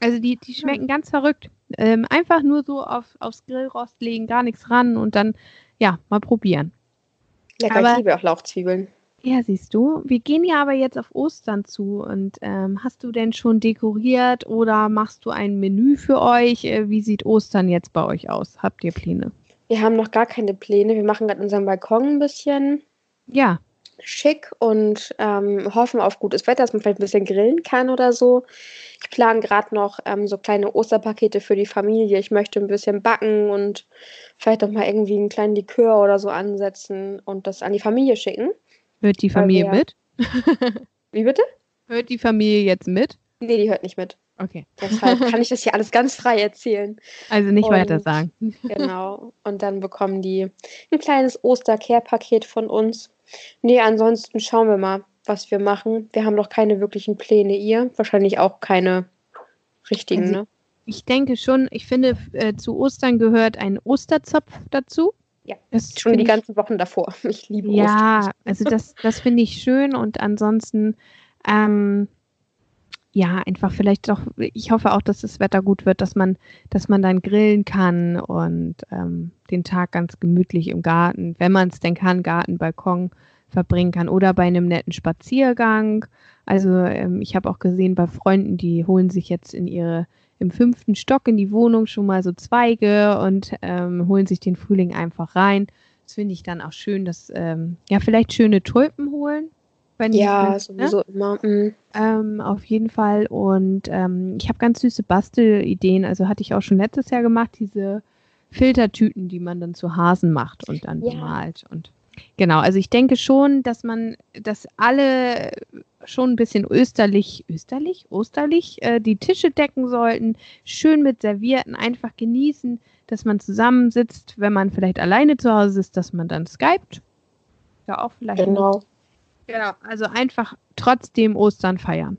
[0.00, 1.50] Also die, die schmecken ganz verrückt.
[1.78, 5.34] Ähm, einfach nur so auf, aufs Grillrost legen, gar nichts ran und dann,
[5.78, 6.72] ja, mal probieren.
[7.60, 8.88] Lecker, Aber- ich liebe auch Lauchzwiebeln.
[9.22, 10.02] Ja, siehst du.
[10.04, 12.02] Wir gehen ja aber jetzt auf Ostern zu.
[12.02, 16.64] Und ähm, hast du denn schon dekoriert oder machst du ein Menü für euch?
[16.64, 18.58] Äh, wie sieht Ostern jetzt bei euch aus?
[18.62, 19.30] Habt ihr Pläne?
[19.68, 20.94] Wir haben noch gar keine Pläne.
[20.94, 22.82] Wir machen gerade unseren Balkon ein bisschen
[23.26, 23.60] Ja,
[24.04, 28.12] schick und ähm, hoffen auf gutes Wetter, dass man vielleicht ein bisschen grillen kann oder
[28.12, 28.44] so.
[29.02, 32.18] Ich plane gerade noch ähm, so kleine Osterpakete für die Familie.
[32.18, 33.86] Ich möchte ein bisschen backen und
[34.38, 38.16] vielleicht auch mal irgendwie einen kleinen Likör oder so ansetzen und das an die Familie
[38.16, 38.50] schicken.
[39.00, 39.96] Hört die Familie mit?
[41.12, 41.42] Wie bitte?
[41.86, 43.18] Hört die Familie jetzt mit?
[43.40, 44.16] Nee, die hört nicht mit.
[44.38, 44.66] Okay.
[44.80, 46.96] Deshalb kann ich das hier alles ganz frei erzählen.
[47.28, 48.32] Also nicht Und- weiter sagen.
[48.62, 49.32] Genau.
[49.44, 50.50] Und dann bekommen die
[50.90, 53.10] ein kleines Oster-Care-Paket von uns.
[53.62, 56.08] Nee, ansonsten schauen wir mal, was wir machen.
[56.12, 57.56] Wir haben noch keine wirklichen Pläne.
[57.56, 57.90] Ihr?
[57.96, 59.06] Wahrscheinlich auch keine
[59.90, 60.46] richtigen, Also, ne?
[60.86, 65.12] Ich denke schon, ich finde, äh, zu Ostern gehört ein Osterzopf dazu.
[65.50, 67.12] Ja, das Schon die ganzen Wochen davor.
[67.24, 67.86] Ich liebe Ostern.
[67.86, 70.94] Ja, also das, das finde ich schön und ansonsten,
[71.44, 72.06] ähm,
[73.10, 76.36] ja, einfach vielleicht doch, ich hoffe auch, dass das Wetter gut wird, dass man,
[76.70, 81.70] dass man dann grillen kann und ähm, den Tag ganz gemütlich im Garten, wenn man
[81.70, 83.10] es denn kann, Garten, Balkon
[83.48, 86.06] verbringen kann oder bei einem netten Spaziergang.
[86.46, 90.06] Also ähm, ich habe auch gesehen bei Freunden, die holen sich jetzt in ihre
[90.40, 94.56] im fünften Stock in die Wohnung schon mal so Zweige und ähm, holen sich den
[94.56, 95.66] Frühling einfach rein.
[96.04, 99.50] Das finde ich dann auch schön, dass ähm, ja vielleicht schöne Tulpen holen.
[99.98, 100.58] Wenn Ja, ne?
[100.60, 101.38] sowieso immer.
[101.42, 101.74] mm.
[101.92, 103.26] Ähm, auf jeden Fall.
[103.26, 106.04] Und ähm, ich habe ganz süße Bastelideen.
[106.04, 108.02] Also hatte ich auch schon letztes Jahr gemacht, diese
[108.50, 111.10] Filtertüten, die man dann zu Hasen macht und dann Ja.
[111.12, 111.64] bemalt.
[111.70, 111.92] Und
[112.36, 115.50] genau, also ich denke schon, dass man, dass alle
[116.04, 122.16] schon ein bisschen österlich, österlich, osterlich äh, die Tische decken sollten, schön mit Servierten, einfach
[122.16, 127.02] genießen, dass man zusammensitzt, wenn man vielleicht alleine zu Hause ist, dass man dann skypt.
[127.86, 128.44] Ja, auch vielleicht.
[128.44, 128.82] Genau.
[129.46, 132.18] Genau, also einfach trotzdem Ostern feiern.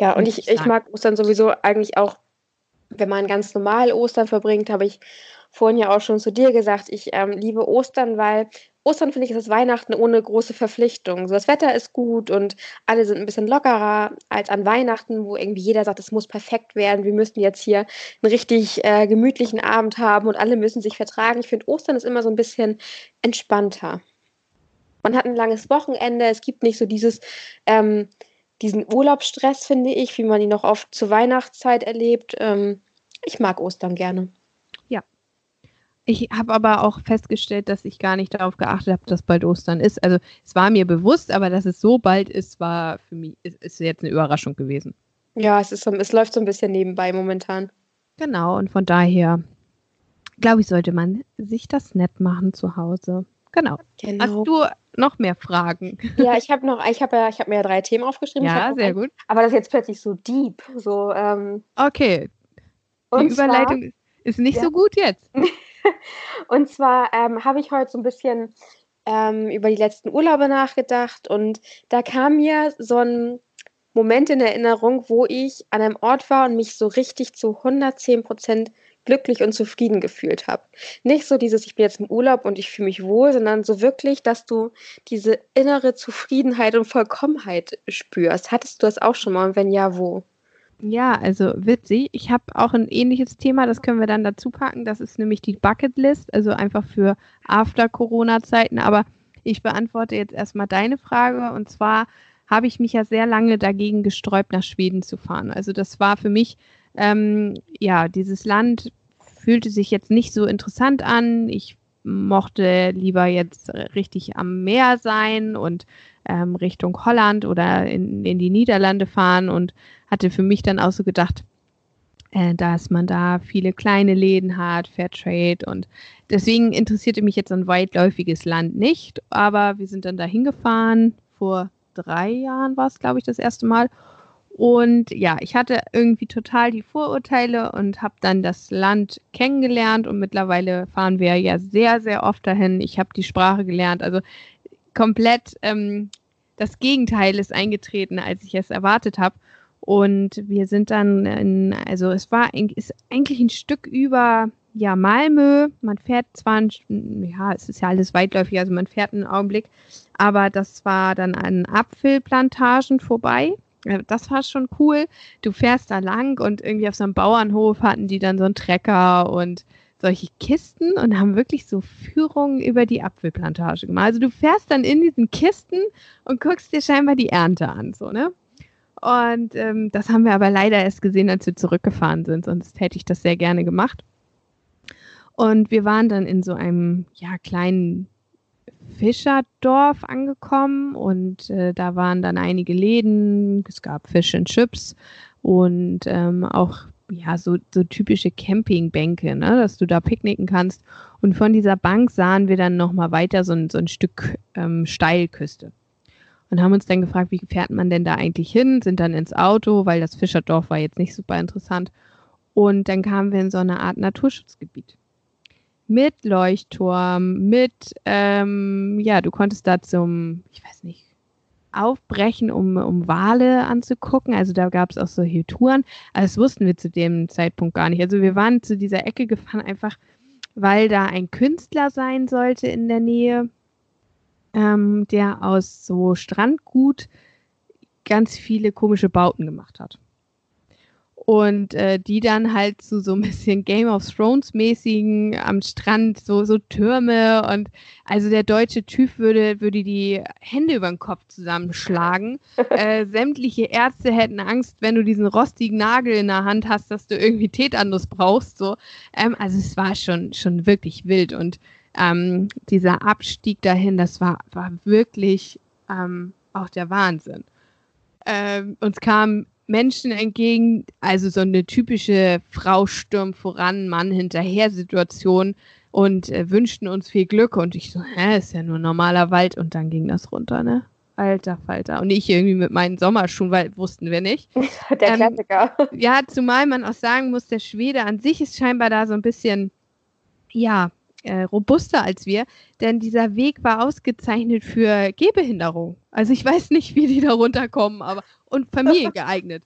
[0.00, 2.18] Ja, und ich, ich mag Ostern sowieso eigentlich auch,
[2.90, 5.00] wenn man ganz normal Ostern verbringt, habe ich
[5.50, 8.48] vorhin ja auch schon zu dir gesagt, ich ähm, liebe Ostern, weil
[8.88, 11.28] Ostern finde ich ist das Weihnachten ohne große Verpflichtung.
[11.28, 15.36] So, das Wetter ist gut und alle sind ein bisschen lockerer als an Weihnachten, wo
[15.36, 17.80] irgendwie jeder sagt, es muss perfekt werden, wir müssen jetzt hier
[18.22, 21.40] einen richtig äh, gemütlichen Abend haben und alle müssen sich vertragen.
[21.40, 22.78] Ich finde, Ostern ist immer so ein bisschen
[23.20, 24.00] entspannter.
[25.02, 27.20] Man hat ein langes Wochenende, es gibt nicht so dieses,
[27.66, 28.08] ähm,
[28.62, 32.34] diesen Urlaubsstress, finde ich, wie man ihn noch oft zur Weihnachtszeit erlebt.
[32.38, 32.80] Ähm,
[33.26, 34.28] Ich mag Ostern gerne.
[36.10, 39.78] Ich habe aber auch festgestellt, dass ich gar nicht darauf geachtet habe, dass bald Ostern
[39.78, 40.02] ist.
[40.02, 43.62] Also es war mir bewusst, aber dass es so bald ist, war für mich, ist,
[43.62, 44.94] ist jetzt eine Überraschung gewesen.
[45.34, 47.70] Ja, es, ist so, es läuft so ein bisschen nebenbei momentan.
[48.16, 49.42] Genau, und von daher
[50.40, 53.26] glaube ich, sollte man sich das nett machen zu Hause.
[53.52, 53.76] Genau.
[54.00, 54.24] genau.
[54.24, 54.64] Hast du
[54.96, 55.98] noch mehr Fragen?
[56.16, 58.48] Ja, ich habe noch, ich habe ja, ich habe mir ja drei Themen aufgeschrieben.
[58.48, 59.10] Ja, sehr gut.
[59.26, 60.62] Aber das ist jetzt plötzlich so deep.
[60.74, 62.30] So, ähm, okay.
[63.12, 63.90] Die Überleitung zwar,
[64.24, 64.62] ist nicht ja.
[64.62, 65.30] so gut jetzt.
[66.48, 68.54] und zwar ähm, habe ich heute so ein bisschen
[69.06, 73.40] ähm, über die letzten Urlaube nachgedacht und da kam mir so ein
[73.94, 78.22] Moment in Erinnerung, wo ich an einem Ort war und mich so richtig zu 110
[78.22, 78.70] Prozent
[79.08, 80.62] glücklich und zufrieden gefühlt habe.
[81.02, 83.80] Nicht so dieses, ich bin jetzt im Urlaub und ich fühle mich wohl, sondern so
[83.80, 84.70] wirklich, dass du
[85.08, 88.52] diese innere Zufriedenheit und Vollkommenheit spürst.
[88.52, 90.22] Hattest du das auch schon mal und wenn ja, wo?
[90.80, 92.08] Ja, also witzig.
[92.12, 94.84] Ich habe auch ein ähnliches Thema, das können wir dann dazu packen.
[94.84, 98.78] Das ist nämlich die Bucketlist, also einfach für After-Corona-Zeiten.
[98.78, 99.04] Aber
[99.42, 102.06] ich beantworte jetzt erstmal deine Frage und zwar
[102.46, 105.50] habe ich mich ja sehr lange dagegen gesträubt, nach Schweden zu fahren.
[105.50, 106.56] Also das war für mich,
[106.96, 111.48] ähm, ja, dieses Land fühlte sich jetzt nicht so interessant an.
[111.48, 111.76] Ich
[112.08, 115.86] mochte lieber jetzt richtig am Meer sein und
[116.28, 119.74] ähm, Richtung Holland oder in, in die Niederlande fahren und
[120.10, 121.44] hatte für mich dann auch so gedacht,
[122.30, 125.88] äh, dass man da viele kleine Läden hat, Fairtrade und
[126.30, 131.70] deswegen interessierte mich jetzt ein weitläufiges Land nicht, aber wir sind dann da hingefahren vor
[131.94, 133.88] drei Jahren war es, glaube ich, das erste Mal.
[134.58, 140.18] Und ja, ich hatte irgendwie total die Vorurteile und habe dann das Land kennengelernt und
[140.18, 142.80] mittlerweile fahren wir ja sehr, sehr oft dahin.
[142.80, 144.02] Ich habe die Sprache gelernt.
[144.02, 144.18] Also
[144.94, 146.10] komplett ähm,
[146.56, 149.36] das Gegenteil ist eingetreten, als ich es erwartet habe.
[149.78, 155.68] Und wir sind dann, in, also es war ist eigentlich ein Stück über ja, Malmö.
[155.82, 156.70] Man fährt zwar, ein,
[157.22, 159.66] ja, es ist ja alles weitläufig, also man fährt einen Augenblick,
[160.14, 163.54] aber das war dann an Apfelplantagen vorbei.
[164.06, 165.06] Das war schon cool.
[165.42, 168.54] Du fährst da lang und irgendwie auf so einem Bauernhof hatten die dann so einen
[168.54, 169.64] Trecker und
[170.00, 174.06] solche Kisten und haben wirklich so Führungen über die Apfelplantage gemacht.
[174.06, 175.80] Also du fährst dann in diesen Kisten
[176.24, 178.32] und guckst dir scheinbar die Ernte an, so, ne?
[179.00, 182.96] Und ähm, das haben wir aber leider erst gesehen, als wir zurückgefahren sind, sonst hätte
[182.96, 184.02] ich das sehr gerne gemacht.
[185.34, 188.08] Und wir waren dann in so einem ja, kleinen
[188.96, 194.96] Fischerdorf angekommen und äh, da waren dann einige Läden, es gab Fish and Chips
[195.42, 200.82] und ähm, auch ja so, so typische Campingbänke, ne, dass du da picknicken kannst.
[201.20, 204.86] Und von dieser Bank sahen wir dann nochmal weiter so ein, so ein Stück ähm,
[204.86, 205.72] Steilküste.
[206.50, 208.80] Und haben uns dann gefragt, wie fährt man denn da eigentlich hin?
[208.82, 211.92] Sind dann ins Auto, weil das Fischerdorf war jetzt nicht super interessant.
[212.54, 214.96] Und dann kamen wir in so eine Art Naturschutzgebiet
[215.88, 221.04] mit Leuchtturm, mit, ähm, ja, du konntest da zum, ich weiß nicht,
[221.72, 224.34] aufbrechen, um, um Wale anzugucken.
[224.34, 225.84] Also da gab es auch solche Touren.
[226.12, 228.02] Aber das wussten wir zu dem Zeitpunkt gar nicht.
[228.02, 229.96] Also wir waren zu dieser Ecke gefahren, einfach
[230.54, 233.48] weil da ein Künstler sein sollte in der Nähe,
[234.54, 237.08] ähm, der aus so Strandgut
[238.04, 239.98] ganz viele komische Bauten gemacht hat
[241.28, 246.18] und äh, die dann halt zu so ein bisschen Game of Thrones mäßigen am Strand
[246.18, 247.68] so so Türme und
[248.06, 252.40] also der deutsche Typ würde würde die Hände über den Kopf zusammenschlagen.
[252.70, 257.06] äh, sämtliche Ärzte hätten Angst, wenn du diesen rostigen Nagel in der Hand hast, dass
[257.06, 258.56] du irgendwie Tetanus brauchst.
[258.56, 258.78] So,
[259.14, 261.60] ähm, also es war schon schon wirklich wild und
[261.98, 265.60] ähm, dieser Abstieg dahin, das war war wirklich
[265.90, 267.44] ähm, auch der Wahnsinn.
[268.24, 275.54] Ähm, uns kam Menschen entgegen, also so eine typische Frau stürmt voran, Mann hinterher Situation
[275.90, 279.56] und äh, wünschten uns viel Glück und ich so, hä, ist ja nur normaler Wald
[279.56, 280.84] und dann ging das runter, ne?
[281.16, 282.00] Alter Falter.
[282.00, 284.48] Und ich irgendwie mit meinen Sommerschuhen, weil wussten wir nicht.
[285.00, 285.76] Der ähm, Klassiker.
[285.92, 289.22] Ja, zumal man auch sagen muss, der Schwede an sich ist scheinbar da so ein
[289.22, 289.70] bisschen,
[290.52, 290.90] ja,
[291.28, 292.44] äh, robuster als wir,
[292.80, 295.96] denn dieser Weg war ausgezeichnet für Gehbehinderung.
[296.10, 299.62] Also ich weiß nicht, wie die da runterkommen, aber und Familie geeignet.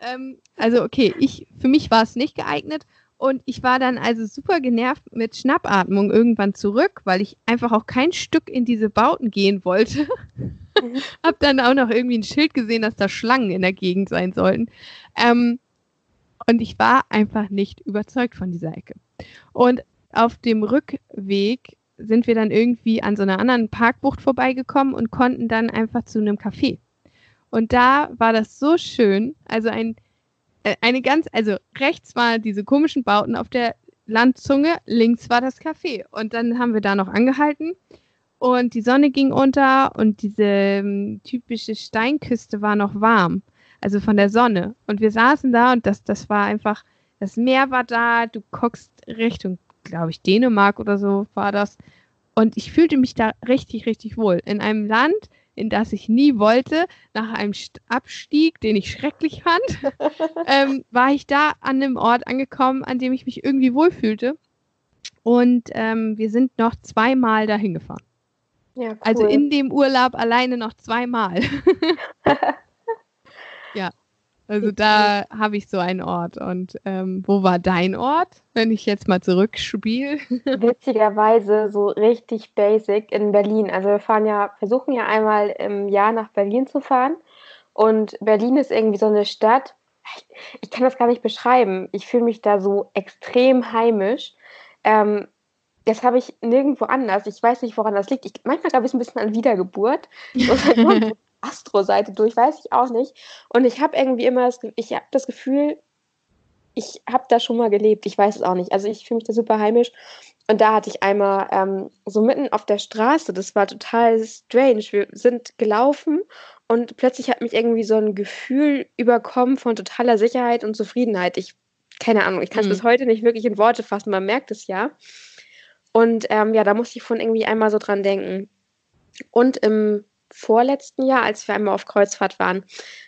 [0.00, 2.84] ähm, also okay, ich für mich war es nicht geeignet
[3.16, 7.86] und ich war dann also super genervt mit Schnappatmung irgendwann zurück, weil ich einfach auch
[7.86, 10.08] kein Stück in diese Bauten gehen wollte.
[11.22, 14.32] Hab dann auch noch irgendwie ein Schild gesehen, dass da Schlangen in der Gegend sein
[14.32, 14.68] sollten.
[15.16, 15.60] Ähm,
[16.46, 18.94] und ich war einfach nicht überzeugt von dieser Ecke.
[19.52, 19.82] Und
[20.14, 25.48] auf dem Rückweg sind wir dann irgendwie an so einer anderen Parkbucht vorbeigekommen und konnten
[25.48, 26.78] dann einfach zu einem Café.
[27.50, 29.96] Und da war das so schön, also ein
[30.64, 35.60] äh, eine ganz, also rechts waren diese komischen Bauten auf der Landzunge, links war das
[35.60, 36.04] Café.
[36.10, 37.74] Und dann haben wir da noch angehalten
[38.38, 43.42] und die Sonne ging unter und diese ähm, typische Steinküste war noch warm,
[43.80, 44.74] also von der Sonne.
[44.86, 46.84] Und wir saßen da und das, das war einfach,
[47.20, 51.78] das Meer war da, du guckst Richtung, glaube ich, Dänemark oder so war das.
[52.34, 54.40] Und ich fühlte mich da richtig, richtig wohl.
[54.44, 57.52] In einem Land, in das ich nie wollte, nach einem
[57.88, 59.94] Abstieg, den ich schrecklich fand,
[60.46, 64.36] ähm, war ich da an einem Ort angekommen, an dem ich mich irgendwie wohlfühlte.
[65.22, 68.02] Und ähm, wir sind noch zweimal dahin gefahren.
[68.74, 68.98] Ja, cool.
[69.00, 71.40] Also in dem Urlaub alleine noch zweimal.
[73.74, 73.90] ja.
[74.46, 76.36] Also da habe ich so einen Ort.
[76.36, 80.18] Und ähm, wo war dein Ort, wenn ich jetzt mal zurückspiele?
[80.44, 83.70] Witzigerweise so richtig basic in Berlin.
[83.70, 87.16] Also wir fahren ja, versuchen ja einmal im Jahr nach Berlin zu fahren.
[87.72, 89.74] Und Berlin ist irgendwie so eine Stadt.
[90.60, 91.88] Ich kann das gar nicht beschreiben.
[91.92, 94.34] Ich fühle mich da so extrem heimisch.
[94.84, 95.26] Ähm,
[95.86, 97.26] das habe ich nirgendwo anders.
[97.26, 98.26] Ich weiß nicht, woran das liegt.
[98.26, 100.08] Ich, manchmal glaube ich ein bisschen an Wiedergeburt.
[101.44, 103.14] Astro-Seite durch, weiß ich auch nicht.
[103.48, 105.78] Und ich habe irgendwie immer das, ich habe das Gefühl,
[106.74, 108.04] ich habe da schon mal gelebt.
[108.06, 108.72] Ich weiß es auch nicht.
[108.72, 109.92] Also ich fühle mich da super heimisch.
[110.48, 114.84] Und da hatte ich einmal ähm, so mitten auf der Straße, das war total strange.
[114.90, 116.20] Wir sind gelaufen
[116.68, 121.38] und plötzlich hat mich irgendwie so ein Gefühl überkommen von totaler Sicherheit und Zufriedenheit.
[121.38, 121.54] Ich,
[121.98, 122.72] keine Ahnung, ich kann es mhm.
[122.72, 124.90] bis heute nicht wirklich in Worte fassen, man merkt es ja.
[125.92, 128.50] Und ähm, ja, da musste ich von irgendwie einmal so dran denken.
[129.30, 130.04] Und im
[130.34, 132.64] vorletzten Jahr, als wir einmal auf Kreuzfahrt waren,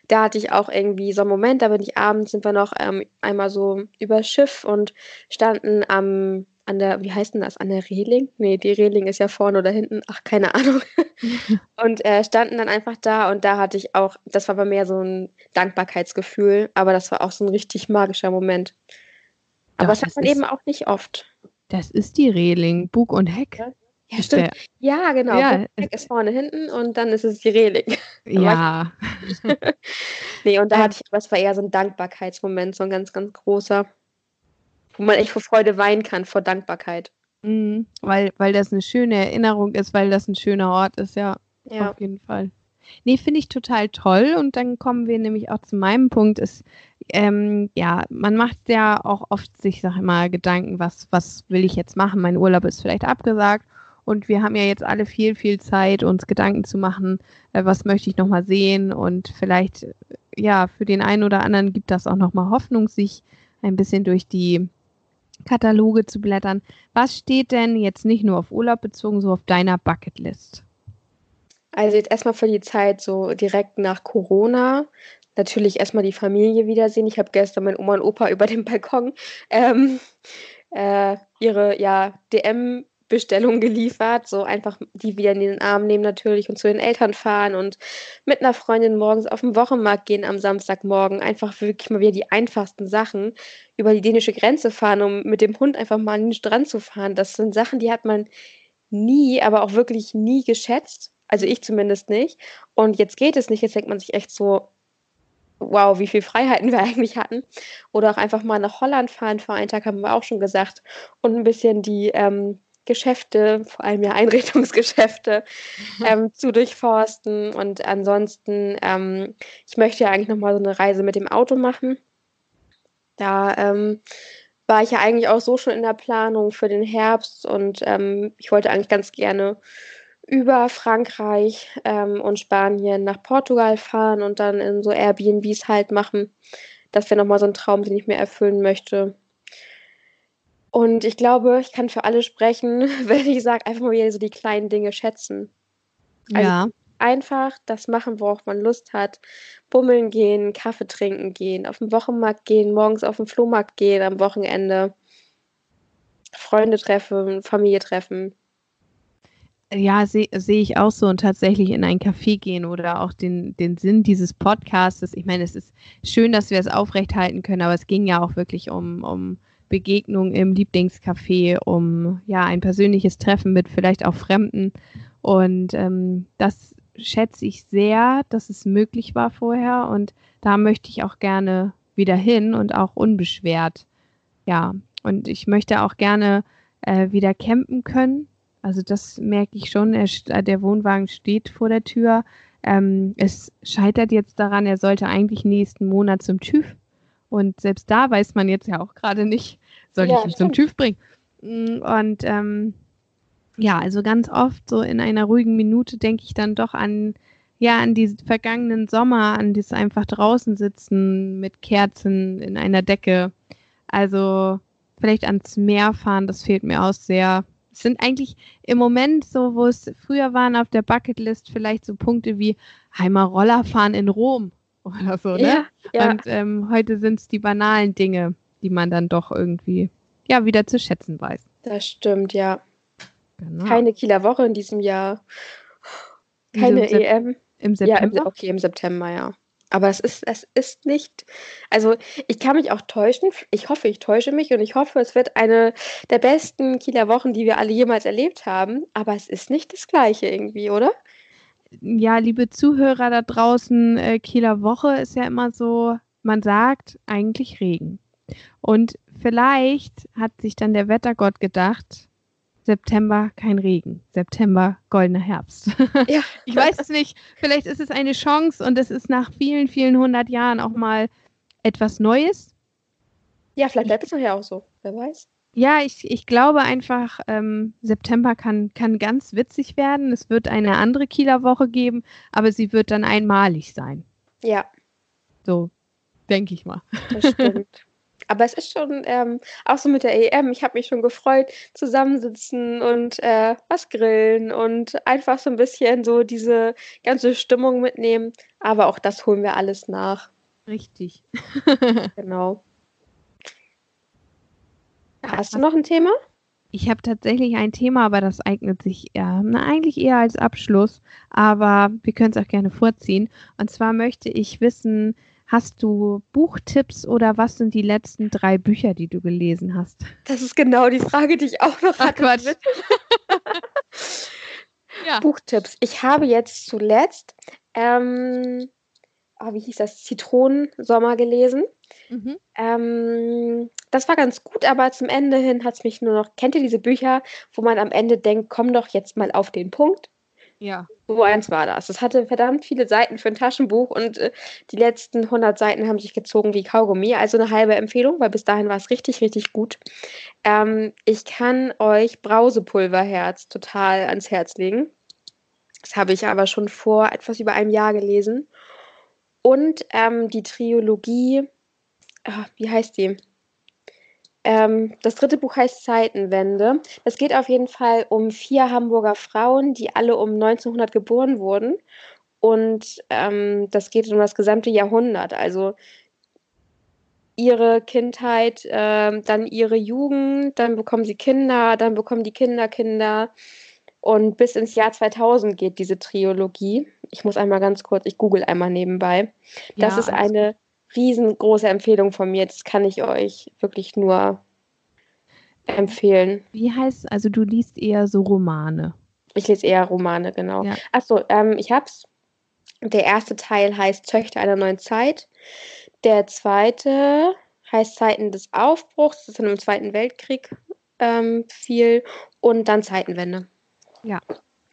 [0.06, 2.72] da hatte ich auch irgendwie so einen Moment, da bin ich abends, sind wir noch
[2.78, 4.94] ähm, einmal so über Schiff und
[5.28, 8.28] standen am, an der, wie heißt denn das, an der Reling?
[8.38, 10.80] Nee, die Reling ist ja vorne oder hinten, ach, keine Ahnung.
[11.84, 14.86] und äh, standen dann einfach da und da hatte ich auch, das war bei mir
[14.86, 18.74] so ein Dankbarkeitsgefühl, aber das war auch so ein richtig magischer Moment.
[19.78, 21.26] Aber Doch, das hat man eben auch nicht oft.
[21.68, 23.58] Das ist die Reling, Bug und Heck.
[23.58, 23.72] Ja.
[24.08, 24.50] Ja, stimmt.
[24.78, 25.38] Ja, genau.
[25.38, 27.84] Ja, Heck ist vorne hinten und dann ist es die Reling.
[28.28, 28.90] Ja.
[30.44, 33.32] nee, und da hatte ich, das war eher so ein Dankbarkeitsmoment, so ein ganz, ganz
[33.32, 33.86] großer,
[34.96, 37.12] wo man echt vor Freude weinen kann, vor Dankbarkeit.
[37.42, 41.36] Mhm, weil, weil das eine schöne Erinnerung ist, weil das ein schöner Ort ist, ja.
[41.64, 41.92] ja.
[41.92, 42.50] Auf jeden Fall.
[43.04, 44.34] Nee, finde ich total toll.
[44.38, 46.64] Und dann kommen wir nämlich auch zu meinem Punkt, ist,
[47.12, 51.64] ähm, ja, man macht ja auch oft sich, sag ich mal, Gedanken, was, was will
[51.64, 52.20] ich jetzt machen?
[52.20, 53.66] Mein Urlaub ist vielleicht abgesagt.
[54.06, 57.18] Und wir haben ja jetzt alle viel, viel Zeit, uns Gedanken zu machen,
[57.52, 58.92] äh, was möchte ich nochmal sehen.
[58.92, 59.84] Und vielleicht,
[60.36, 63.24] ja, für den einen oder anderen gibt das auch nochmal Hoffnung, sich
[63.62, 64.68] ein bisschen durch die
[65.44, 66.62] Kataloge zu blättern.
[66.94, 70.62] Was steht denn jetzt nicht nur auf Urlaub bezogen, so auf deiner Bucketlist?
[71.72, 74.86] Also jetzt erstmal für die Zeit so direkt nach Corona.
[75.34, 77.08] Natürlich erstmal die Familie wiedersehen.
[77.08, 79.14] Ich habe gestern mein Oma und Opa über den Balkon
[79.50, 79.98] ähm,
[80.70, 86.48] äh, ihre ja, DM Bestellung geliefert, so einfach die wieder in den Arm nehmen natürlich
[86.48, 87.78] und zu den Eltern fahren und
[88.24, 92.30] mit einer Freundin morgens auf den Wochenmarkt gehen am Samstagmorgen, einfach wirklich mal wieder die
[92.30, 93.34] einfachsten Sachen
[93.76, 96.80] über die dänische Grenze fahren, um mit dem Hund einfach mal an den Strand zu
[96.80, 97.14] fahren.
[97.14, 98.26] Das sind Sachen, die hat man
[98.90, 101.12] nie, aber auch wirklich nie geschätzt.
[101.28, 102.38] Also ich zumindest nicht.
[102.74, 103.62] Und jetzt geht es nicht.
[103.62, 104.68] Jetzt denkt man sich echt so,
[105.58, 107.42] wow, wie viel Freiheiten wir eigentlich hatten.
[107.92, 109.40] Oder auch einfach mal nach Holland fahren.
[109.40, 110.82] Vor einem Tag haben wir auch schon gesagt.
[111.20, 115.44] Und ein bisschen die ähm, Geschäfte, vor allem ja Einrichtungsgeschäfte,
[116.06, 117.54] ähm, zu durchforsten.
[117.54, 119.34] Und ansonsten, ähm,
[119.66, 121.98] ich möchte ja eigentlich nochmal so eine Reise mit dem Auto machen.
[123.16, 124.00] Da ähm,
[124.66, 128.34] war ich ja eigentlich auch so schon in der Planung für den Herbst und ähm,
[128.36, 129.56] ich wollte eigentlich ganz gerne
[130.26, 136.34] über Frankreich ähm, und Spanien nach Portugal fahren und dann in so Airbnbs halt machen.
[136.90, 139.14] Das wäre nochmal so ein Traum, den ich mir erfüllen möchte.
[140.76, 144.18] Und ich glaube, ich kann für alle sprechen, wenn ich sage, einfach mal wieder so
[144.18, 145.48] die kleinen Dinge schätzen.
[146.34, 146.68] Also ja.
[146.98, 149.18] Einfach das machen, worauf man Lust hat.
[149.70, 154.20] Bummeln gehen, Kaffee trinken gehen, auf den Wochenmarkt gehen, morgens auf den Flohmarkt gehen, am
[154.20, 154.92] Wochenende.
[156.34, 158.34] Freunde treffen, Familie treffen.
[159.72, 163.56] Ja, sehe seh ich auch so und tatsächlich in ein Café gehen oder auch den,
[163.56, 165.14] den Sinn dieses Podcasts.
[165.14, 165.72] Ich meine, es ist
[166.04, 169.38] schön, dass wir es aufrechthalten können, aber es ging ja auch wirklich um, um
[169.68, 174.72] Begegnung im Lieblingscafé, um ja ein persönliches Treffen mit vielleicht auch Fremden.
[175.22, 179.88] Und ähm, das schätze ich sehr, dass es möglich war vorher.
[179.88, 183.86] Und da möchte ich auch gerne wieder hin und auch unbeschwert.
[184.46, 186.44] Ja, und ich möchte auch gerne
[186.82, 188.28] äh, wieder campen können
[188.66, 189.94] also das merke ich schon.
[189.94, 192.24] Er, äh, der Wohnwagen steht vor der Tür.
[192.64, 196.74] Ähm, es scheitert jetzt daran, er sollte eigentlich nächsten Monat zum TÜV.
[197.36, 199.58] Und selbst da weiß man jetzt ja auch gerade nicht,
[199.92, 200.38] soll ja, ich ihn stimmt.
[200.38, 200.96] zum TÜV bringen.
[201.42, 202.72] Mm, und ähm,
[203.58, 207.12] ja, also ganz oft so in einer ruhigen Minute denke ich dann doch an,
[207.58, 213.32] ja, an die vergangenen Sommer, an das einfach draußen sitzen mit Kerzen in einer Decke.
[213.86, 214.58] Also
[214.98, 217.44] vielleicht ans Meer fahren, das fehlt mir auch sehr.
[217.70, 221.96] Es sind eigentlich im Moment so, wo es früher waren auf der Bucketlist, vielleicht so
[221.96, 222.56] Punkte wie
[222.92, 224.52] einmal Roller fahren in Rom
[224.86, 225.42] oder so, ne?
[225.42, 226.10] Ja, ja.
[226.10, 229.90] Und ähm, heute sind es die banalen Dinge, die man dann doch irgendwie
[230.28, 231.42] ja wieder zu schätzen weiß.
[231.62, 232.60] Das stimmt, ja.
[233.38, 233.64] Genau.
[233.66, 235.22] Keine Kieler Woche in diesem Jahr.
[236.52, 237.36] Keine Im EM.
[237.58, 238.16] Im September?
[238.16, 239.34] Ja, im, okay, im September, ja.
[239.70, 241.26] Aber es ist, es ist nicht,
[241.70, 241.96] also
[242.28, 243.30] ich kann mich auch täuschen.
[243.50, 245.74] Ich hoffe, ich täusche mich und ich hoffe, es wird eine
[246.08, 248.84] der besten Kieler Wochen, die wir alle jemals erlebt haben.
[248.94, 250.92] Aber es ist nicht das Gleiche irgendwie, oder?
[251.80, 257.60] Ja, liebe Zuhörer da draußen, äh, Kieler Woche ist ja immer so, man sagt eigentlich
[257.60, 257.98] Regen.
[258.60, 262.08] Und vielleicht hat sich dann der Wettergott gedacht,
[262.64, 265.68] September kein Regen, September goldener Herbst.
[266.08, 266.20] Ja.
[266.44, 267.16] ich weiß es nicht.
[267.36, 271.08] Vielleicht ist es eine Chance und es ist nach vielen, vielen hundert Jahren auch mal
[271.62, 272.54] etwas Neues.
[273.54, 274.64] Ja, vielleicht bleibt es nachher auch so.
[274.82, 275.28] Wer weiß.
[275.58, 280.12] Ja, ich, ich glaube einfach, ähm, September kann, kann ganz witzig werden.
[280.12, 284.04] Es wird eine andere Kieler Woche geben, aber sie wird dann einmalig sein.
[284.44, 284.66] Ja.
[285.46, 285.70] So,
[286.28, 286.82] denke ich mal.
[287.10, 287.68] Das stimmt.
[288.28, 290.50] Aber es ist schon ähm, auch so mit der EM.
[290.50, 296.02] Ich habe mich schon gefreut, zusammensitzen und äh, was grillen und einfach so ein bisschen
[296.02, 298.32] so diese ganze Stimmung mitnehmen.
[298.58, 300.30] Aber auch das holen wir alles nach.
[300.66, 301.22] Richtig.
[302.16, 302.64] genau.
[305.26, 306.10] Hast du noch ein Thema?
[306.72, 311.00] Ich habe tatsächlich ein Thema, aber das eignet sich eher, na, eigentlich eher als Abschluss.
[311.30, 313.28] Aber wir können es auch gerne vorziehen.
[313.56, 315.14] Und zwar möchte ich wissen,
[315.46, 320.04] Hast du Buchtipps oder was sind die letzten drei Bücher, die du gelesen hast?
[320.24, 322.22] Das ist genau die Frage, die ich auch noch Ach, hatte.
[322.22, 322.46] Quatsch.
[325.06, 325.20] ja.
[325.20, 325.76] Buchtipps.
[325.78, 327.36] Ich habe jetzt zuletzt,
[327.74, 328.68] ähm,
[329.38, 331.62] oh, wie hieß das, Zitronensommer gelesen.
[332.08, 332.38] Mhm.
[332.56, 336.36] Ähm, das war ganz gut, aber zum Ende hin hat es mich nur noch.
[336.36, 337.22] Kennt ihr diese Bücher,
[337.52, 340.10] wo man am Ende denkt, komm doch jetzt mal auf den Punkt?
[340.58, 340.86] Ja.
[341.06, 341.88] So eins war das.
[341.88, 344.32] Es hatte verdammt viele Seiten für ein Taschenbuch und äh,
[344.70, 347.14] die letzten 100 Seiten haben sich gezogen wie Kaugummi.
[347.14, 349.78] Also eine halbe Empfehlung, weil bis dahin war es richtig, richtig gut.
[350.44, 354.90] Ähm, ich kann euch Brausepulverherz total ans Herz legen.
[355.82, 358.48] Das habe ich aber schon vor etwas über einem Jahr gelesen.
[359.42, 361.48] Und ähm, die Trilogie,
[362.24, 363.16] ach, wie heißt die?
[364.46, 366.80] Ähm, das dritte Buch heißt Zeitenwende.
[367.02, 371.78] Es geht auf jeden Fall um vier Hamburger Frauen, die alle um 1900 geboren wurden.
[372.38, 375.34] Und ähm, das geht um das gesamte Jahrhundert.
[375.34, 375.74] Also
[377.34, 383.30] ihre Kindheit, äh, dann ihre Jugend, dann bekommen sie Kinder, dann bekommen die Kinder Kinder.
[384.00, 386.86] Und bis ins Jahr 2000 geht diese Trilogie.
[387.10, 389.32] Ich muss einmal ganz kurz, ich google einmal nebenbei.
[389.76, 390.54] Das ja, ist eine
[390.96, 392.46] riesengroße Empfehlung von mir.
[392.46, 394.40] Das kann ich euch wirklich nur
[395.66, 396.44] empfehlen.
[396.52, 398.94] Wie heißt, also du liest eher so Romane?
[399.34, 400.64] Ich lese eher Romane, genau.
[400.64, 400.76] Ja.
[400.92, 402.04] Achso, ähm, ich hab's.
[402.82, 405.28] Der erste Teil heißt Töchter einer neuen Zeit.
[406.04, 407.34] Der zweite
[407.72, 409.18] heißt Zeiten des Aufbruchs.
[409.26, 410.50] Das ist dann im Zweiten Weltkrieg
[410.98, 412.02] ähm, viel.
[412.40, 413.46] Und dann Zeitenwende.
[414.02, 414.20] Ja.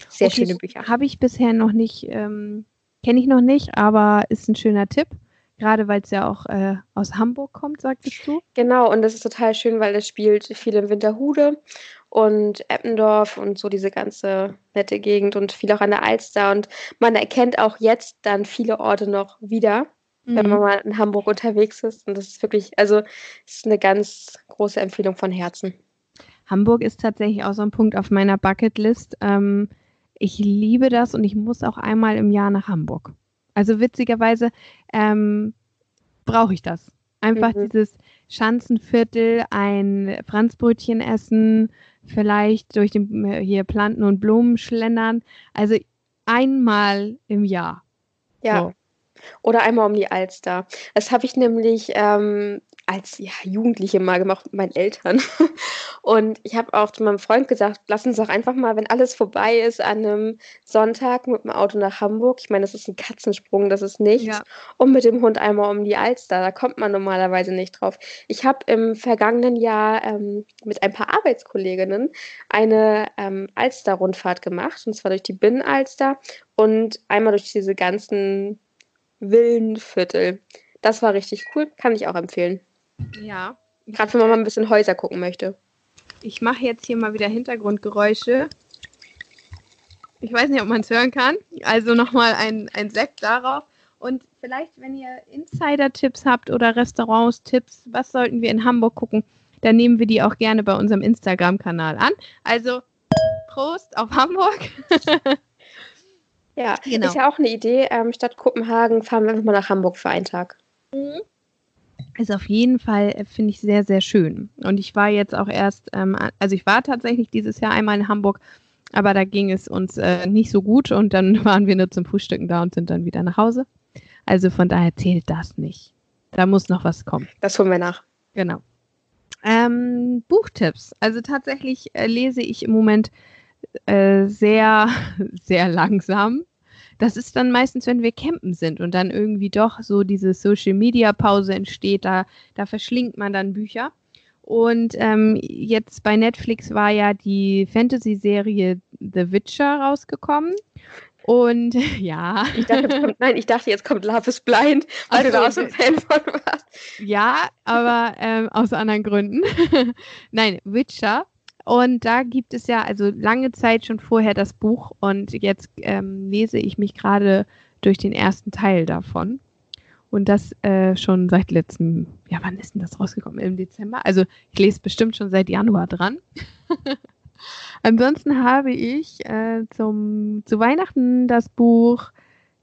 [0.10, 0.86] Sehr okay, schöne Bücher.
[0.86, 2.66] Habe ich bisher noch nicht, ähm,
[3.04, 5.08] kenne ich noch nicht, aber ist ein schöner Tipp.
[5.64, 8.42] Gerade weil es ja auch äh, aus Hamburg kommt, sagtest du?
[8.54, 11.58] Genau, und das ist total schön, weil es spielt viel in Winterhude
[12.10, 16.52] und Eppendorf und so diese ganze nette Gegend und viel auch an der Alster.
[16.52, 16.68] Und
[17.00, 19.88] man erkennt auch jetzt dann viele Orte noch wieder,
[20.26, 20.36] mhm.
[20.36, 22.10] wenn man mal in Hamburg unterwegs ist.
[22.10, 22.98] Und das ist wirklich, also
[23.48, 25.76] es ist eine ganz große Empfehlung von Herzen.
[26.46, 29.16] Hamburg ist tatsächlich auch so ein Punkt auf meiner Bucketlist.
[29.22, 29.70] Ähm,
[30.16, 33.14] ich liebe das und ich muss auch einmal im Jahr nach Hamburg.
[33.54, 34.50] Also witzigerweise
[34.94, 35.54] ähm,
[36.26, 36.92] brauche ich das.
[37.22, 37.70] Einfach mhm.
[37.70, 37.98] dieses
[38.28, 41.72] Schanzenviertel, ein Franzbrötchen essen,
[42.06, 45.24] vielleicht durch den, äh, hier Planten und Blumen schlendern.
[45.54, 45.78] Also
[46.26, 47.84] einmal im Jahr.
[48.42, 48.62] Ja.
[48.62, 48.74] So.
[49.42, 50.68] Oder einmal um die Alster.
[50.94, 55.22] Das habe ich nämlich ähm, als ja, Jugendliche mal gemacht mit meinen Eltern.
[56.02, 59.16] Und ich habe auch zu meinem Freund gesagt, lass uns doch einfach mal, wenn alles
[59.16, 62.40] vorbei ist, an einem Sonntag mit dem Auto nach Hamburg.
[62.42, 64.26] Ich meine, das ist ein Katzensprung, das ist nichts.
[64.26, 64.44] Ja.
[64.78, 66.42] Und mit dem Hund einmal um die Alster.
[66.42, 67.98] Da kommt man normalerweise nicht drauf.
[68.28, 72.12] Ich habe im vergangenen Jahr ähm, mit ein paar Arbeitskolleginnen
[72.50, 74.84] eine ähm, Alster-Rundfahrt gemacht.
[74.86, 76.20] Und zwar durch die Binnenalster
[76.56, 78.60] und einmal durch diese ganzen
[79.32, 80.42] Villenviertel.
[80.82, 81.72] Das war richtig cool.
[81.78, 82.60] Kann ich auch empfehlen.
[83.22, 83.58] Ja.
[83.88, 85.58] Gerade wenn man mal ein bisschen Häuser gucken möchte.
[86.22, 88.50] Ich mache jetzt hier mal wieder Hintergrundgeräusche.
[90.22, 91.36] Ich weiß nicht, ob man es hören kann.
[91.64, 93.64] Also nochmal ein, ein Sekt darauf.
[94.00, 99.24] Und vielleicht, wenn ihr Insider-Tipps habt oder Restaurants-Tipps, was sollten wir in Hamburg gucken,
[99.62, 102.12] dann nehmen wir die auch gerne bei unserem Instagram-Kanal an.
[102.44, 102.82] Also
[103.48, 104.60] Prost auf Hamburg.
[106.56, 107.08] ja, genau.
[107.08, 107.88] ist ja auch eine Idee.
[107.92, 110.58] Ähm, statt Kopenhagen fahren wir einfach mal nach Hamburg für einen Tag.
[110.94, 111.22] Mhm.
[112.18, 114.50] Ist auf jeden Fall, äh, finde ich, sehr, sehr schön.
[114.58, 118.08] Und ich war jetzt auch erst, ähm, also ich war tatsächlich dieses Jahr einmal in
[118.08, 118.40] Hamburg
[118.94, 122.06] aber da ging es uns äh, nicht so gut und dann waren wir nur zum
[122.06, 123.66] Frühstücken da und sind dann wieder nach Hause.
[124.26, 125.94] Also von daher zählt das nicht.
[126.32, 127.28] Da muss noch was kommen.
[127.42, 128.04] Das holen wir nach.
[128.34, 128.62] Genau.
[129.44, 130.94] Ähm, Buchtipps.
[131.02, 133.12] Also tatsächlich äh, lese ich im Moment
[133.86, 134.90] äh, sehr,
[135.42, 136.44] sehr langsam.
[137.00, 140.74] Das ist dann meistens, wenn wir campen sind und dann irgendwie doch so diese Social
[140.74, 143.92] Media Pause entsteht, da, da verschlingt man dann Bücher.
[144.42, 150.54] Und ähm, jetzt bei Netflix war ja die Fantasy-Serie The Witcher rausgekommen.
[151.24, 152.46] Und ja.
[152.58, 155.48] Ich dachte, kommt, nein, ich dachte, jetzt kommt Love is Blind, weil Ach du da
[155.48, 156.66] auch so ein Fan von warst.
[157.00, 159.42] Ja, aber ähm, aus anderen Gründen.
[160.32, 161.26] nein, Witcher.
[161.66, 166.30] Und da gibt es ja also lange Zeit schon vorher das Buch und jetzt ähm,
[166.30, 167.46] lese ich mich gerade
[167.82, 169.40] durch den ersten Teil davon.
[170.12, 173.40] Und das äh, schon seit letztem, ja, wann ist denn das rausgekommen?
[173.40, 174.06] Im Dezember?
[174.06, 176.20] Also ich lese bestimmt schon seit Januar dran.
[177.84, 182.12] Ansonsten habe ich äh, zum, zu Weihnachten das Buch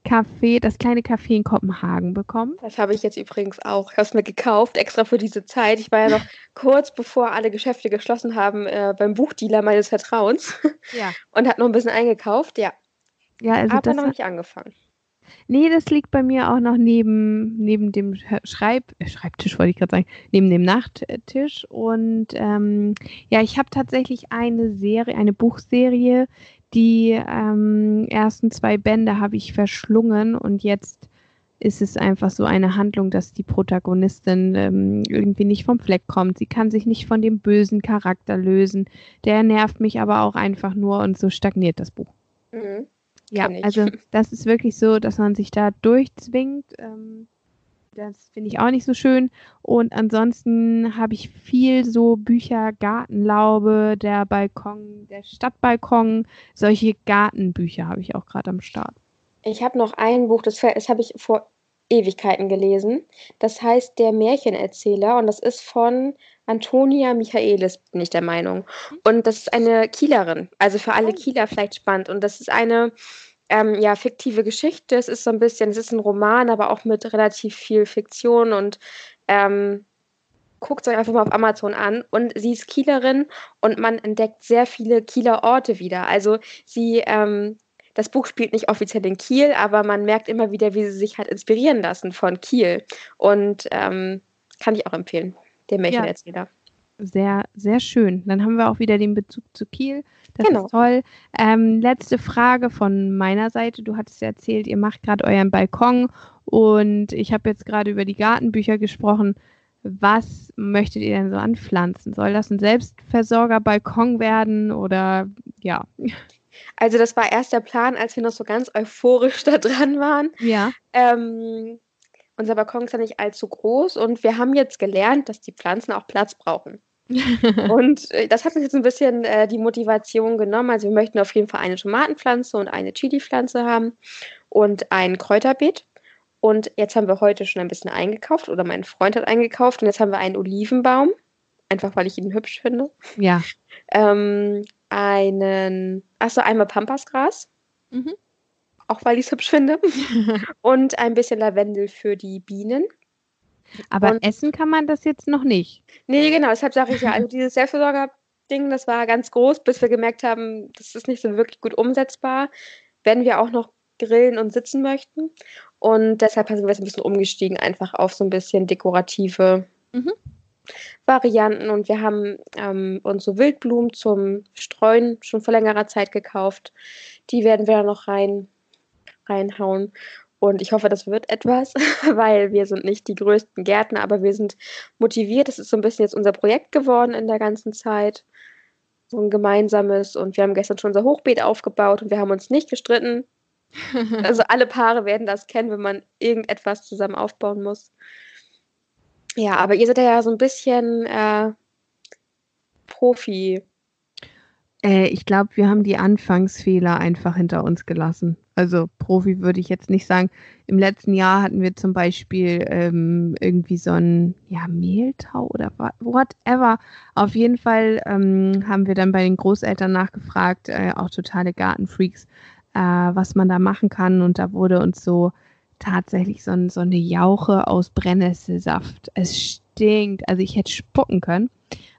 [0.05, 2.57] Café, das kleine Café in Kopenhagen bekommen.
[2.61, 3.91] Das habe ich jetzt übrigens auch.
[3.91, 5.79] Ich habe es mir gekauft, extra für diese Zeit.
[5.79, 10.53] Ich war ja noch kurz bevor alle Geschäfte geschlossen haben, äh, beim Buchdealer meines Vertrauens.
[10.93, 11.11] Ja.
[11.31, 12.73] Und hat noch ein bisschen eingekauft, ja.
[13.41, 14.73] Ja, also Aber noch nicht angefangen.
[15.47, 19.75] Nee, das liegt bei mir auch noch neben, neben dem Schreib, äh, Schreibtisch, wollte ich
[19.77, 21.65] gerade sagen, neben dem Nachttisch.
[21.69, 22.95] Und ähm,
[23.29, 26.27] ja, ich habe tatsächlich eine Serie, eine Buchserie,
[26.73, 31.09] die ähm, ersten zwei Bände habe ich verschlungen und jetzt
[31.59, 36.39] ist es einfach so eine Handlung, dass die Protagonistin ähm, irgendwie nicht vom Fleck kommt.
[36.39, 38.85] Sie kann sich nicht von dem bösen Charakter lösen.
[39.25, 42.11] Der nervt mich aber auch einfach nur und so stagniert das Buch.
[42.51, 42.87] Mhm.
[43.29, 46.65] Ja, also das ist wirklich so, dass man sich da durchzwingt.
[46.79, 47.27] Ähm,
[47.95, 49.29] das finde ich auch nicht so schön.
[49.61, 58.01] Und ansonsten habe ich viel so Bücher, Gartenlaube, der Balkon, der Stadtbalkon, solche Gartenbücher habe
[58.01, 58.95] ich auch gerade am Start.
[59.43, 61.47] Ich habe noch ein Buch, das, das habe ich vor
[61.89, 63.03] Ewigkeiten gelesen.
[63.39, 66.13] Das heißt Der Märchenerzähler und das ist von
[66.45, 68.63] Antonia Michaelis, bin ich der Meinung.
[69.05, 71.13] Und das ist eine Kielerin, also für alle oh.
[71.13, 72.07] Kieler vielleicht spannend.
[72.07, 72.93] Und das ist eine
[73.51, 74.95] ähm, ja, fiktive Geschichte.
[74.95, 78.53] Es ist so ein bisschen, es ist ein Roman, aber auch mit relativ viel Fiktion
[78.53, 78.79] und
[79.27, 79.85] ähm,
[80.59, 82.03] guckt es euch einfach mal auf Amazon an.
[82.11, 83.27] Und sie ist Kielerin
[83.59, 86.07] und man entdeckt sehr viele Kieler Orte wieder.
[86.07, 87.57] Also sie ähm,
[87.93, 91.17] das Buch spielt nicht offiziell in Kiel, aber man merkt immer wieder, wie sie sich
[91.17, 92.85] halt inspirieren lassen von Kiel.
[93.17, 94.21] Und ähm,
[94.59, 95.35] kann ich auch empfehlen,
[95.69, 96.43] der Märchenerzähler.
[96.43, 96.47] Ja,
[97.01, 98.23] sehr, sehr schön.
[98.25, 100.03] Dann haben wir auch wieder den Bezug zu Kiel.
[100.35, 100.65] Das genau.
[100.65, 101.01] ist toll.
[101.37, 103.83] Ähm, letzte Frage von meiner Seite.
[103.83, 106.09] Du hattest ja erzählt, ihr macht gerade euren Balkon
[106.45, 109.35] und ich habe jetzt gerade über die Gartenbücher gesprochen.
[109.83, 112.13] Was möchtet ihr denn so anpflanzen?
[112.13, 115.27] Soll das ein Selbstversorger-Balkon werden oder
[115.61, 115.85] ja?
[116.75, 120.29] Also das war erst der Plan, als wir noch so ganz euphorisch da dran waren.
[120.39, 120.71] Ja.
[120.93, 121.79] Ähm,
[122.37, 125.91] unser Balkon ist ja nicht allzu groß und wir haben jetzt gelernt, dass die Pflanzen
[125.91, 126.81] auch Platz brauchen.
[127.69, 130.69] und äh, das hat uns jetzt ein bisschen äh, die Motivation genommen.
[130.69, 133.97] Also wir möchten auf jeden Fall eine Tomatenpflanze und eine Chili-Pflanze haben
[134.49, 135.85] und ein Kräuterbeet.
[136.39, 139.85] Und jetzt haben wir heute schon ein bisschen eingekauft oder mein Freund hat eingekauft und
[139.85, 141.11] jetzt haben wir einen Olivenbaum,
[141.69, 142.89] einfach weil ich ihn hübsch finde.
[143.15, 143.43] Ja.
[143.91, 147.47] Ähm, einen, achso, einmal Pampasgras.
[147.91, 148.15] Mhm.
[148.87, 149.79] Auch weil ich es hübsch finde.
[150.61, 152.85] und ein bisschen Lavendel für die Bienen.
[153.89, 155.83] Aber und, essen kann man das jetzt noch nicht.
[156.07, 159.89] Nee, genau, deshalb sage ich ja, also dieses Selbstversorger-Ding, das war ganz groß, bis wir
[159.89, 162.49] gemerkt haben, das ist nicht so wirklich gut umsetzbar,
[163.03, 165.29] wenn wir auch noch grillen und sitzen möchten.
[165.79, 170.13] Und deshalb sind wir jetzt ein bisschen umgestiegen, einfach auf so ein bisschen dekorative mhm.
[171.05, 176.71] Varianten und wir haben ähm, unsere Wildblumen zum Streuen schon vor längerer Zeit gekauft.
[177.29, 178.47] Die werden wir dann noch rein,
[179.27, 179.91] reinhauen.
[180.41, 181.71] Und ich hoffe, das wird etwas,
[182.15, 184.57] weil wir sind nicht die größten Gärtner, aber wir sind
[184.97, 185.47] motiviert.
[185.47, 188.25] Das ist so ein bisschen jetzt unser Projekt geworden in der ganzen Zeit.
[189.05, 190.15] So ein gemeinsames.
[190.15, 193.23] Und wir haben gestern schon unser Hochbeet aufgebaut und wir haben uns nicht gestritten.
[194.23, 197.91] also alle Paare werden das kennen, wenn man irgendetwas zusammen aufbauen muss.
[199.35, 201.51] Ja, aber ihr seid ja so ein bisschen äh,
[202.87, 203.61] Profi.
[204.83, 208.37] Äh, ich glaube, wir haben die Anfangsfehler einfach hinter uns gelassen.
[208.61, 210.29] Also Profi würde ich jetzt nicht sagen.
[210.67, 216.77] Im letzten Jahr hatten wir zum Beispiel ähm, irgendwie so ein ja, Mehltau oder whatever.
[217.15, 222.25] Auf jeden Fall ähm, haben wir dann bei den Großeltern nachgefragt, äh, auch totale Gartenfreaks,
[222.75, 224.21] äh, was man da machen kann.
[224.21, 225.31] Und da wurde uns so
[225.79, 229.09] tatsächlich so, so eine Jauche aus Brennnesselsaft.
[229.15, 230.29] Es stinkt.
[230.29, 231.49] Also ich hätte spucken können.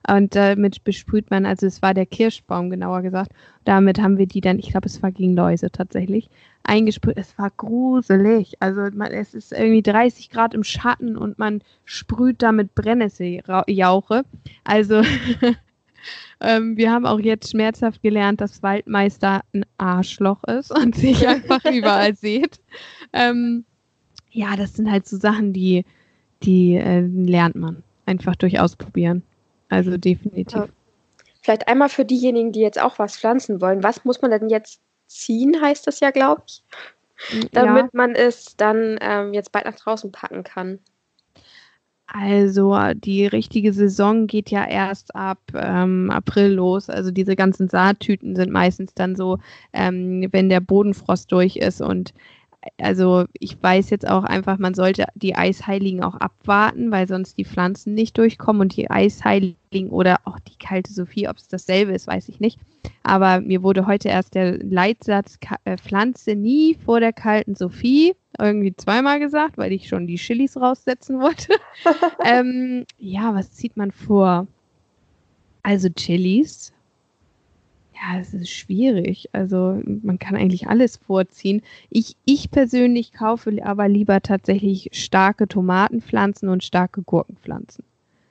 [0.09, 3.33] Und damit besprüht man, also es war der Kirschbaum genauer gesagt.
[3.64, 6.29] Damit haben wir die dann, ich glaube, es war gegen Läuse tatsächlich,
[6.64, 7.16] eingesprüht.
[7.16, 8.55] Es war gruselig.
[8.61, 14.25] Also man, es ist irgendwie 30 Grad im Schatten und man sprüht damit Brennnesseljauche.
[14.64, 15.03] Also
[16.41, 21.64] ähm, wir haben auch jetzt schmerzhaft gelernt, dass Waldmeister ein Arschloch ist und sich einfach
[21.64, 22.61] überall sieht.
[23.12, 23.64] Ähm,
[24.31, 25.85] ja, das sind halt so Sachen, die,
[26.43, 29.23] die äh, lernt man einfach durch Ausprobieren.
[29.73, 30.55] Also definitiv.
[30.55, 30.68] Ja.
[31.41, 33.83] Vielleicht einmal für diejenigen, die jetzt auch was pflanzen wollen.
[33.83, 36.62] Was muss man denn jetzt ziehen, heißt das ja, glaube ich,
[37.53, 37.91] damit ja.
[37.95, 40.79] man es dann ähm, jetzt bald nach draußen packen kann?
[42.07, 46.91] Also die richtige Saison geht ja erst ab ähm, April los.
[46.91, 49.39] Also diese ganzen Saattüten sind meistens dann so,
[49.73, 52.12] ähm, wenn der Bodenfrost durch ist und
[52.78, 57.44] also ich weiß jetzt auch einfach, man sollte die Eisheiligen auch abwarten, weil sonst die
[57.44, 62.06] Pflanzen nicht durchkommen und die Eisheiligen oder auch die kalte Sophie, ob es dasselbe ist,
[62.06, 62.58] weiß ich nicht.
[63.02, 68.74] Aber mir wurde heute erst der Leitsatz äh, Pflanze nie vor der kalten Sophie irgendwie
[68.74, 71.54] zweimal gesagt, weil ich schon die Chilis raussetzen wollte.
[72.24, 74.46] ähm, ja, was zieht man vor?
[75.62, 76.72] Also Chilis,
[78.03, 79.28] ja, es ist schwierig.
[79.32, 81.62] Also man kann eigentlich alles vorziehen.
[81.90, 87.84] Ich, ich persönlich kaufe aber lieber tatsächlich starke Tomatenpflanzen und starke Gurkenpflanzen.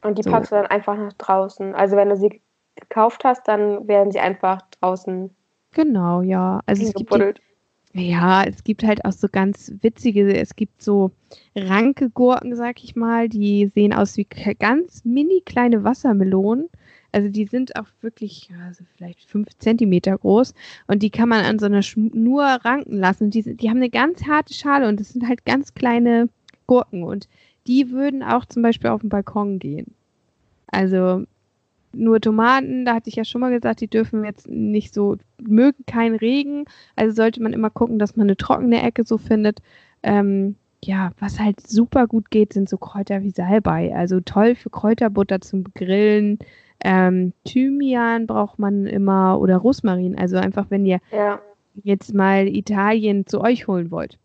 [0.04, 0.32] Und die so.
[0.32, 1.74] packst du dann einfach nach draußen.
[1.76, 2.42] Also wenn du sie
[2.76, 5.30] gekauft hast, dann werden sie einfach draußen.
[5.72, 6.60] Genau, ja.
[6.66, 7.34] Also es gibt die,
[7.94, 11.12] ja, es gibt halt auch so ganz witzige, es gibt so
[11.56, 14.26] ranke Gurken, sag ich mal, die sehen aus wie
[14.60, 16.70] ganz mini kleine Wassermelonen
[17.12, 20.54] also die sind auch wirklich, also vielleicht fünf Zentimeter groß
[20.88, 23.26] und die kann man an so einer Schnur ranken lassen.
[23.26, 26.30] Und die, die haben eine ganz harte Schale und das sind halt ganz kleine
[26.68, 27.28] Gurken und
[27.68, 29.94] die würden auch zum Beispiel auf den Balkon gehen.
[30.68, 31.26] Also
[31.94, 35.86] nur Tomaten, da hatte ich ja schon mal gesagt, die dürfen jetzt nicht so, mögen
[35.86, 36.66] keinen Regen.
[36.96, 39.62] Also sollte man immer gucken, dass man eine trockene Ecke so findet.
[40.04, 43.94] Ähm, ja, was halt super gut geht, sind so Kräuter wie Salbei.
[43.96, 46.40] Also toll für Kräuterbutter zum Grillen.
[46.84, 50.18] Ähm, Thymian braucht man immer oder Rosmarin.
[50.18, 51.40] Also einfach, wenn ihr ja.
[51.84, 54.18] jetzt mal Italien zu euch holen wollt.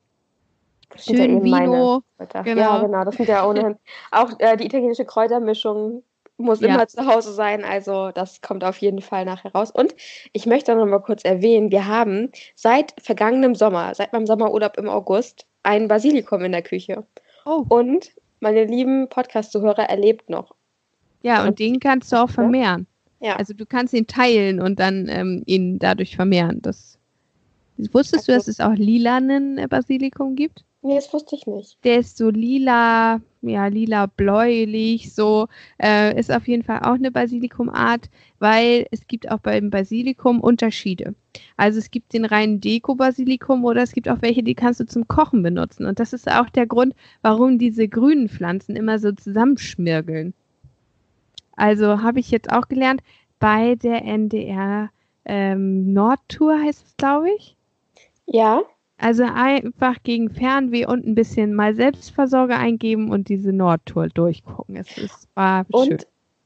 [0.96, 2.02] Schön ja Vino.
[2.44, 2.60] Genau.
[2.60, 3.76] Ja, genau, das sind ja ohnehin.
[4.10, 6.02] Auch äh, die italienische Kräutermischung
[6.38, 6.68] muss ja.
[6.68, 7.64] immer zu Hause sein.
[7.64, 9.70] Also das kommt auf jeden Fall nachher raus.
[9.70, 9.94] Und
[10.32, 14.88] ich möchte noch mal kurz erwähnen, wir haben seit vergangenem Sommer, seit meinem Sommerurlaub im
[14.88, 17.06] August, ein Basilikum in der Küche.
[17.44, 17.64] Oh.
[17.68, 20.55] Und meine lieben Podcast-Zuhörer erlebt noch.
[21.26, 22.86] Ja, und, und den kannst du auch vermehren.
[23.20, 23.34] Ja.
[23.34, 26.62] Also du kannst ihn teilen und dann ähm, ihn dadurch vermehren.
[26.62, 26.98] Das
[27.76, 30.64] wusstest also, du, dass es auch lilanen äh, Basilikum gibt?
[30.82, 31.78] Nee, das wusste ich nicht.
[31.82, 35.48] Der ist so lila, ja, lila bläulich, so.
[35.82, 38.08] Äh, ist auf jeden Fall auch eine Basilikumart,
[38.38, 41.16] weil es gibt auch beim Basilikum Unterschiede.
[41.56, 45.08] Also es gibt den reinen Deko-Basilikum oder es gibt auch welche, die kannst du zum
[45.08, 45.86] Kochen benutzen.
[45.86, 50.32] Und das ist auch der Grund, warum diese grünen Pflanzen immer so zusammenschmirgeln.
[51.56, 53.02] Also habe ich jetzt auch gelernt
[53.38, 54.90] bei der NDR
[55.26, 57.56] ähm, Nordtour heißt es, glaube ich.
[58.26, 58.62] Ja.
[58.98, 64.76] Also einfach gegen Fernweh und ein bisschen mal Selbstversorge eingeben und diese Nordtour durchgucken.
[64.76, 65.98] Es ist, war und schön.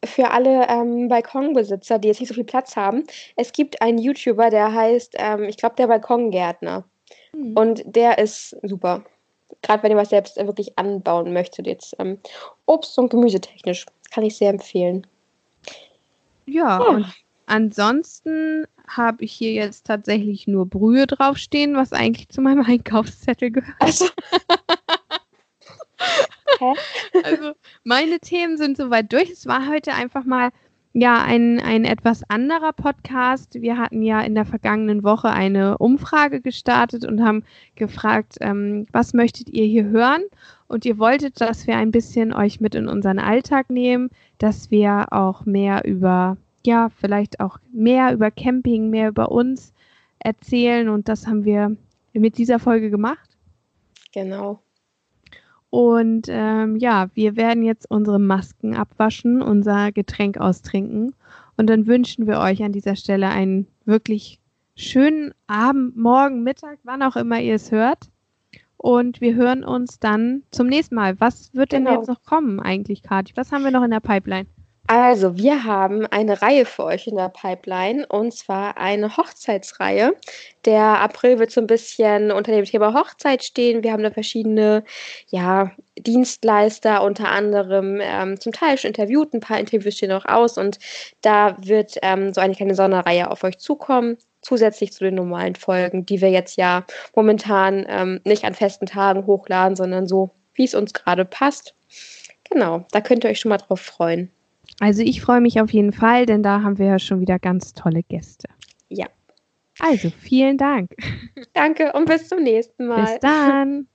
[0.04, 3.04] für alle ähm, Balkonbesitzer, die jetzt nicht so viel Platz haben,
[3.36, 6.84] es gibt einen YouTuber, der heißt, ähm, ich glaube, der Balkongärtner.
[7.32, 7.56] Mhm.
[7.56, 9.04] Und der ist super.
[9.62, 12.18] Gerade wenn ihr was selbst wirklich anbauen möchtet, jetzt ähm,
[12.66, 13.86] Obst- und Gemüsetechnisch.
[14.11, 15.06] Kann ich sehr empfehlen.
[16.46, 16.88] Ja, ja.
[16.88, 17.06] und
[17.46, 23.76] ansonsten habe ich hier jetzt tatsächlich nur Brühe draufstehen, was eigentlich zu meinem Einkaufszettel gehört.
[23.78, 24.06] Also.
[27.24, 27.52] also
[27.84, 29.30] meine Themen sind soweit durch.
[29.30, 30.50] Es war heute einfach mal
[30.93, 33.55] ja ein, ein etwas anderer Podcast.
[33.61, 37.45] Wir hatten ja in der vergangenen Woche eine Umfrage gestartet und haben
[37.76, 40.22] gefragt, ähm, was möchtet ihr hier hören?
[40.66, 45.12] Und ihr wolltet, dass wir ein bisschen euch mit in unseren Alltag nehmen, dass wir
[45.12, 49.72] auch mehr über, ja, vielleicht auch mehr über Camping, mehr über uns
[50.18, 50.88] erzählen.
[50.88, 51.76] Und das haben wir
[52.12, 53.30] mit dieser Folge gemacht.
[54.12, 54.61] Genau.
[55.71, 61.14] Und ähm, ja, wir werden jetzt unsere Masken abwaschen, unser Getränk austrinken.
[61.57, 64.41] Und dann wünschen wir euch an dieser Stelle einen wirklich
[64.75, 68.11] schönen Abend, Morgen, Mittag, wann auch immer ihr es hört.
[68.77, 71.21] Und wir hören uns dann zum nächsten Mal.
[71.21, 71.91] Was wird genau.
[71.91, 73.35] denn jetzt noch kommen eigentlich, Kati?
[73.37, 74.47] Was haben wir noch in der Pipeline?
[74.93, 80.16] Also, wir haben eine Reihe für euch in der Pipeline und zwar eine Hochzeitsreihe.
[80.64, 83.84] Der April wird so ein bisschen unter dem Thema Hochzeit stehen.
[83.84, 84.82] Wir haben da verschiedene
[85.28, 89.32] ja, Dienstleister, unter anderem ähm, zum Teil schon interviewt.
[89.32, 90.80] Ein paar Interviews stehen noch aus und
[91.20, 96.05] da wird ähm, so eine kleine Sonderreihe auf euch zukommen zusätzlich zu den normalen Folgen,
[96.05, 96.84] die wir jetzt ja
[97.14, 101.76] momentan ähm, nicht an festen Tagen hochladen, sondern so, wie es uns gerade passt.
[102.51, 104.32] Genau, da könnt ihr euch schon mal drauf freuen.
[104.81, 107.74] Also ich freue mich auf jeden Fall, denn da haben wir ja schon wieder ganz
[107.74, 108.49] tolle Gäste.
[108.89, 109.07] Ja.
[109.78, 110.97] Also vielen Dank.
[111.53, 113.05] Danke und bis zum nächsten Mal.
[113.05, 113.87] Bis dann.